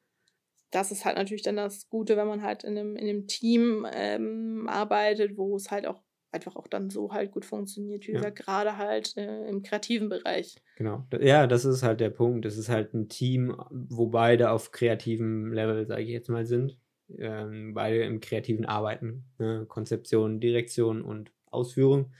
[0.72, 3.86] das ist halt natürlich dann das Gute, wenn man halt in einem, in einem Team
[3.92, 6.02] ähm, arbeitet, wo es halt auch
[6.32, 10.56] einfach auch dann so halt gut funktioniert, wie gesagt, gerade halt äh, im kreativen Bereich.
[10.78, 11.06] Genau.
[11.22, 12.46] Ja, das ist halt der Punkt.
[12.46, 16.78] Es ist halt ein Team, wo beide auf kreativem Level, sage ich jetzt mal, sind.
[17.20, 19.26] Ähm, beide im kreativen Arbeiten.
[19.40, 19.66] Ne?
[19.68, 22.12] Konzeption, Direktion und Ausführung.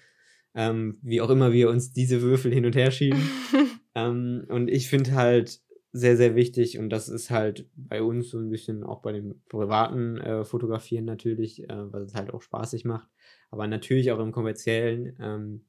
[0.56, 3.22] Ähm, wie auch immer wir uns diese Würfel hin und her schieben.
[3.96, 8.40] Ähm, und ich finde halt sehr, sehr wichtig, und das ist halt bei uns so
[8.40, 12.86] ein bisschen auch bei dem privaten äh, Fotografieren natürlich, äh, was es halt auch spaßig
[12.86, 13.08] macht,
[13.52, 15.66] aber natürlich auch im kommerziellen, ähm,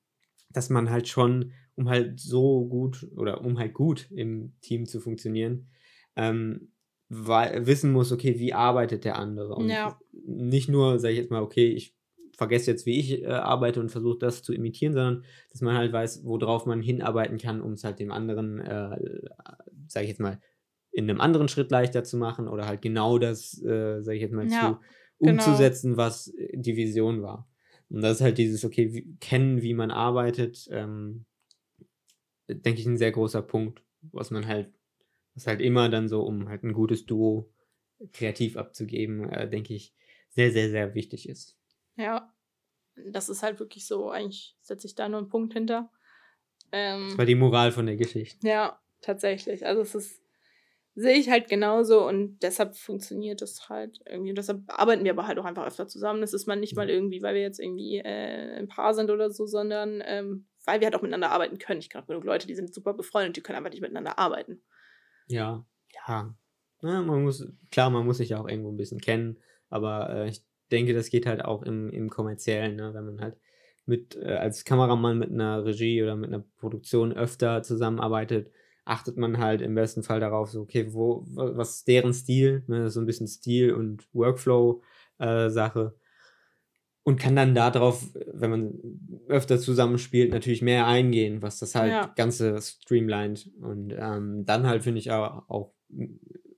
[0.50, 5.00] dass man halt schon, um halt so gut oder um halt gut im Team zu
[5.00, 5.68] funktionieren,
[6.16, 6.72] ähm,
[7.08, 9.54] wissen muss, okay, wie arbeitet der andere?
[9.54, 9.98] Und ja.
[10.26, 11.94] nicht nur, sage ich jetzt mal, okay, ich
[12.36, 15.92] vergesse jetzt, wie ich äh, arbeite und versuche das zu imitieren, sondern dass man halt
[15.92, 18.96] weiß, worauf man hinarbeiten kann, um es halt dem anderen, äh,
[19.86, 20.40] sage ich jetzt mal,
[20.90, 24.34] in einem anderen Schritt leichter zu machen oder halt genau das, äh, sage ich jetzt
[24.34, 24.78] mal, ja, zu
[25.18, 25.32] genau.
[25.32, 26.02] umzusetzen, genau.
[26.02, 27.48] was die Vision war.
[27.90, 31.26] Und das ist halt dieses, okay, wie, kennen, wie man arbeitet, ähm,
[32.48, 33.82] denke ich, ein sehr großer Punkt,
[34.12, 34.72] was man halt,
[35.34, 37.50] was halt immer dann so, um halt ein gutes Duo
[38.12, 39.94] kreativ abzugeben, äh, denke ich,
[40.30, 41.56] sehr, sehr, sehr wichtig ist.
[41.96, 42.32] Ja,
[42.96, 45.90] das ist halt wirklich so, eigentlich setze ich da nur einen Punkt hinter.
[46.72, 48.46] Ähm, das war die Moral von der Geschichte.
[48.46, 49.66] Ja, tatsächlich.
[49.66, 50.22] Also es ist,
[50.94, 54.30] sehe ich halt genauso und deshalb funktioniert das halt irgendwie.
[54.30, 56.20] Und deshalb arbeiten wir aber halt auch einfach öfter zusammen.
[56.20, 56.92] Das ist man nicht mal mhm.
[56.92, 60.86] irgendwie, weil wir jetzt irgendwie äh, ein Paar sind oder so, sondern ähm, weil wir
[60.86, 61.80] halt auch miteinander arbeiten können.
[61.80, 64.62] Ich kenne genug Leute, die sind super befreundet, die können einfach nicht miteinander arbeiten.
[65.26, 65.64] Ja,
[66.06, 66.34] ja.
[66.82, 69.38] ja man muss, klar, man muss sich ja auch irgendwo ein bisschen kennen,
[69.70, 72.92] aber äh, ich denke, das geht halt auch im, im kommerziellen, ne?
[72.94, 73.36] wenn man halt
[73.86, 78.50] mit äh, als Kameramann mit einer Regie oder mit einer Produktion öfter zusammenarbeitet,
[78.84, 82.90] achtet man halt im besten Fall darauf, so, okay, wo, was ist deren Stil, ne?
[82.90, 85.94] so ein bisschen Stil und Workflow-Sache.
[85.94, 86.03] Äh,
[87.04, 88.02] und kann dann darauf,
[88.32, 88.74] wenn man
[89.28, 92.12] öfter zusammenspielt, natürlich mehr eingehen, was das halt ja.
[92.16, 93.50] Ganze streamlined.
[93.60, 95.74] Und ähm, dann halt finde ich auch, auch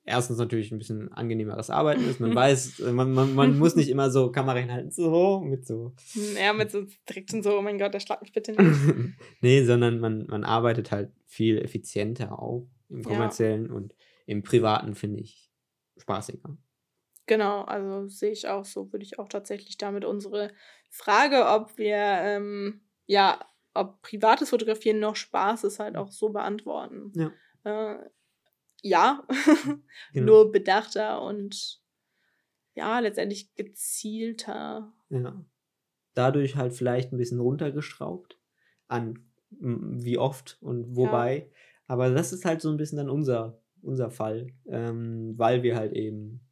[0.04, 2.20] erstens natürlich ein bisschen angenehmeres Arbeiten ist.
[2.20, 5.94] Man weiß, man, man, man muss nicht immer so Kamera hinhalten, so mit so.
[6.40, 9.16] Ja, mit so direkt schon so, oh mein Gott, der schlag mich bitte nicht.
[9.40, 13.72] nee, sondern man, man arbeitet halt viel effizienter auch im kommerziellen ja.
[13.72, 13.94] und
[14.26, 15.50] im privaten finde ich
[15.98, 16.56] spaßiger.
[17.26, 20.52] Genau, also sehe ich auch so, würde ich auch tatsächlich damit unsere
[20.90, 27.12] Frage, ob wir, ähm, ja, ob privates Fotografieren noch Spaß ist, halt auch so beantworten.
[27.14, 27.32] Ja.
[27.64, 27.98] Äh,
[28.82, 29.26] ja,
[30.12, 30.26] genau.
[30.26, 31.82] nur bedachter und
[32.74, 34.92] ja, letztendlich gezielter.
[35.08, 35.44] Ja.
[36.14, 38.38] Dadurch halt vielleicht ein bisschen runtergeschraubt
[38.86, 41.38] an wie oft und wobei.
[41.38, 41.56] Ja.
[41.86, 45.92] Aber das ist halt so ein bisschen dann unser, unser Fall, ähm, weil wir halt
[45.92, 46.45] eben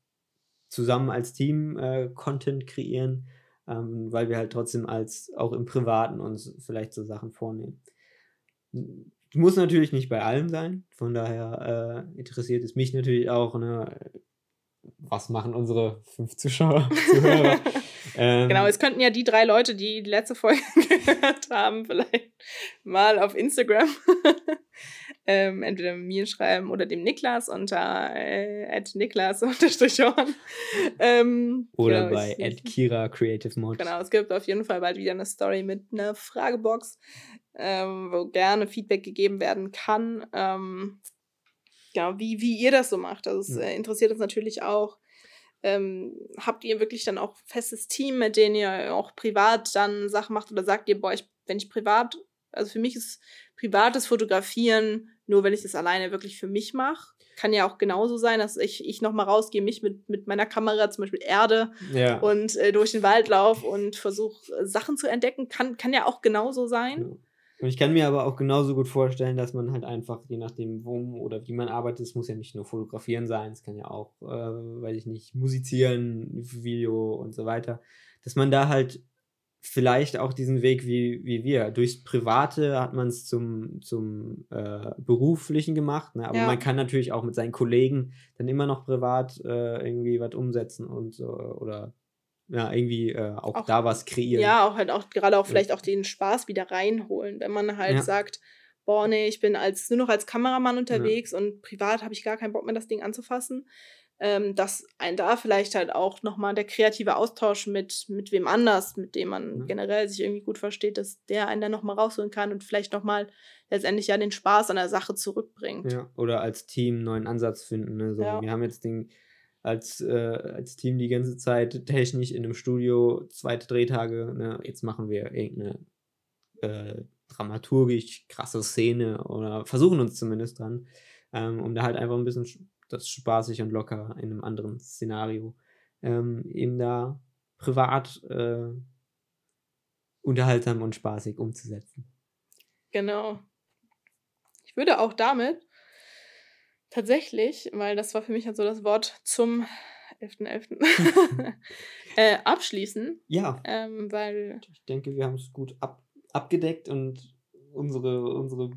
[0.74, 3.28] zusammen als Team äh, Content kreieren,
[3.66, 7.80] ähm, weil wir halt trotzdem als auch im Privaten uns vielleicht so Sachen vornehmen.
[9.34, 10.84] Muss natürlich nicht bei allem sein.
[10.90, 14.10] Von daher äh, interessiert es mich natürlich auch, ne,
[14.98, 17.58] was machen unsere fünf Zuschauer, Zuhörer.
[18.16, 22.32] ähm, genau, es könnten ja die drei Leute, die die letzte Folge gehört haben, vielleicht
[22.82, 23.88] mal auf Instagram
[25.26, 29.42] ähm, entweder mir schreiben oder dem Niklas unter äh, Niklas
[30.98, 33.78] ähm, oder genau, bei ich, Kira Creative Mode.
[33.78, 36.98] Genau, es gibt auf jeden Fall bald wieder eine Story mit einer Fragebox,
[37.56, 40.26] ähm, wo gerne Feedback gegeben werden kann.
[40.32, 41.00] Ähm,
[41.94, 43.26] ja, wie, wie ihr das so macht.
[43.28, 44.98] Also es äh, interessiert uns natürlich auch.
[45.64, 50.34] Ähm, habt ihr wirklich dann auch festes Team, mit dem ihr auch privat dann Sachen
[50.34, 52.18] macht oder sagt ihr, boah, ich, wenn ich privat,
[52.52, 53.18] also für mich ist
[53.56, 57.14] privates Fotografieren nur, wenn ich das alleine wirklich für mich mache.
[57.36, 60.90] Kann ja auch genauso sein, dass ich, ich nochmal rausgehe, mich mit, mit meiner Kamera
[60.90, 62.18] zum Beispiel erde ja.
[62.18, 65.48] und äh, durch den Wald laufe und versuche äh, Sachen zu entdecken.
[65.48, 67.18] Kann, kann ja auch genauso sein.
[67.60, 70.84] Und ich kann mir aber auch genauso gut vorstellen, dass man halt einfach, je nachdem,
[70.84, 73.86] wo oder wie man arbeitet, es muss ja nicht nur fotografieren sein, es kann ja
[73.86, 77.80] auch, äh, weiß ich nicht, musizieren, Video und so weiter,
[78.24, 79.02] dass man da halt
[79.66, 81.70] vielleicht auch diesen Weg wie, wie wir.
[81.70, 86.28] Durchs Private hat man es zum, zum äh, Beruflichen gemacht, ne?
[86.28, 86.46] aber ja.
[86.46, 90.86] man kann natürlich auch mit seinen Kollegen dann immer noch privat äh, irgendwie was umsetzen
[90.86, 91.94] und so oder
[92.48, 94.42] ja, irgendwie äh, auch, auch, da was kreieren.
[94.42, 97.94] Ja, auch halt auch gerade auch vielleicht auch den Spaß wieder reinholen, wenn man halt
[97.94, 98.02] ja.
[98.02, 98.40] sagt,
[98.84, 101.38] boah, nee, ich bin als nur noch als Kameramann unterwegs ja.
[101.38, 103.68] und privat habe ich gar keinen Bock mehr, das Ding anzufassen.
[104.20, 108.96] Ähm, dass ein da vielleicht halt auch nochmal der kreative Austausch mit, mit wem anders,
[108.96, 109.64] mit dem man ja.
[109.64, 113.26] generell sich irgendwie gut versteht, dass der einen dann nochmal rausholen kann und vielleicht nochmal
[113.70, 115.92] letztendlich ja den Spaß an der Sache zurückbringt.
[115.92, 117.96] Ja, oder als Team einen neuen Ansatz finden.
[117.96, 118.14] Ne?
[118.14, 118.22] So.
[118.22, 119.10] Wir haben jetzt den
[119.64, 124.82] als, äh, als Team die ganze Zeit technisch in einem Studio, zweite Drehtage, ne, jetzt
[124.82, 125.78] machen wir irgendeine
[126.60, 130.86] äh, dramaturgisch krasse Szene oder versuchen uns zumindest dran,
[131.32, 135.56] ähm, um da halt einfach ein bisschen das spaßig und locker in einem anderen Szenario
[136.02, 137.18] ähm, eben da
[137.56, 138.68] privat äh,
[140.20, 142.04] unterhaltsam und spaßig umzusetzen.
[142.90, 143.40] Genau.
[144.66, 145.66] Ich würde auch damit
[146.94, 149.66] tatsächlich, weil das war für mich halt so das Wort zum
[150.20, 150.78] 11.11.
[150.78, 151.54] .11.
[152.16, 153.20] äh, abschließen.
[153.28, 153.60] Ja.
[153.64, 154.60] Ähm, weil.
[154.72, 157.34] Ich denke, wir haben es gut ab, abgedeckt und
[157.72, 158.70] unsere, unsere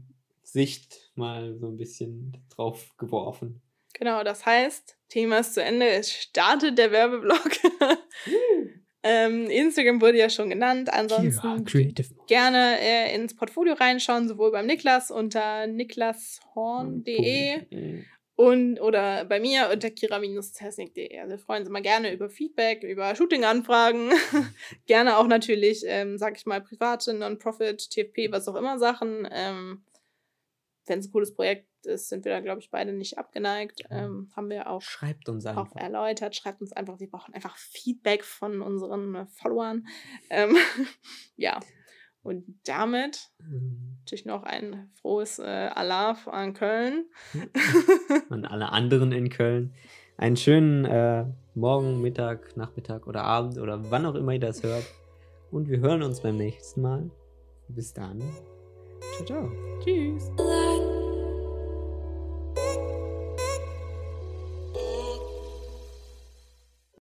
[0.43, 3.61] Sicht mal so ein bisschen drauf geworfen.
[3.93, 5.88] Genau, das heißt, Thema ist zu Ende.
[5.88, 7.51] Es startet der Werbeblock.
[9.03, 10.91] Ähm, Instagram wurde ja schon genannt.
[10.91, 11.65] Ansonsten
[12.27, 17.61] gerne äh, ins Portfolio reinschauen, sowohl beim Niklas unter niklashorn.de
[18.37, 21.19] und oder bei mir unter kira-technik.de.
[21.19, 24.11] Also wir freuen uns immer gerne über Feedback, über Shooting-Anfragen.
[24.85, 29.27] gerne auch natürlich, ähm, sag ich mal, private, Non-Profit, TFP, was auch immer Sachen.
[29.31, 29.83] Ähm,
[30.85, 33.81] Wenn es ein cooles Projekt ist, sind wir da, glaube ich, beide nicht abgeneigt.
[33.89, 35.71] Ähm, haben wir auch, Schreibt uns einfach.
[35.71, 36.35] auch erläutert.
[36.35, 39.88] Schreibt uns einfach, wir brauchen einfach Feedback von unseren äh, Followern.
[40.29, 40.55] Ähm,
[41.35, 41.59] ja.
[42.23, 43.99] Und damit mhm.
[43.99, 47.05] natürlich noch ein frohes äh, Alarv an Köln.
[48.29, 49.73] An alle anderen in Köln.
[50.17, 51.25] Einen schönen äh,
[51.55, 54.83] Morgen, Mittag, Nachmittag oder Abend oder wann auch immer ihr das hört.
[55.51, 57.09] Und wir hören uns beim nächsten Mal.
[57.69, 58.21] Bis dann.
[59.15, 59.51] Ciao, ciao.
[59.83, 60.31] Tschüss.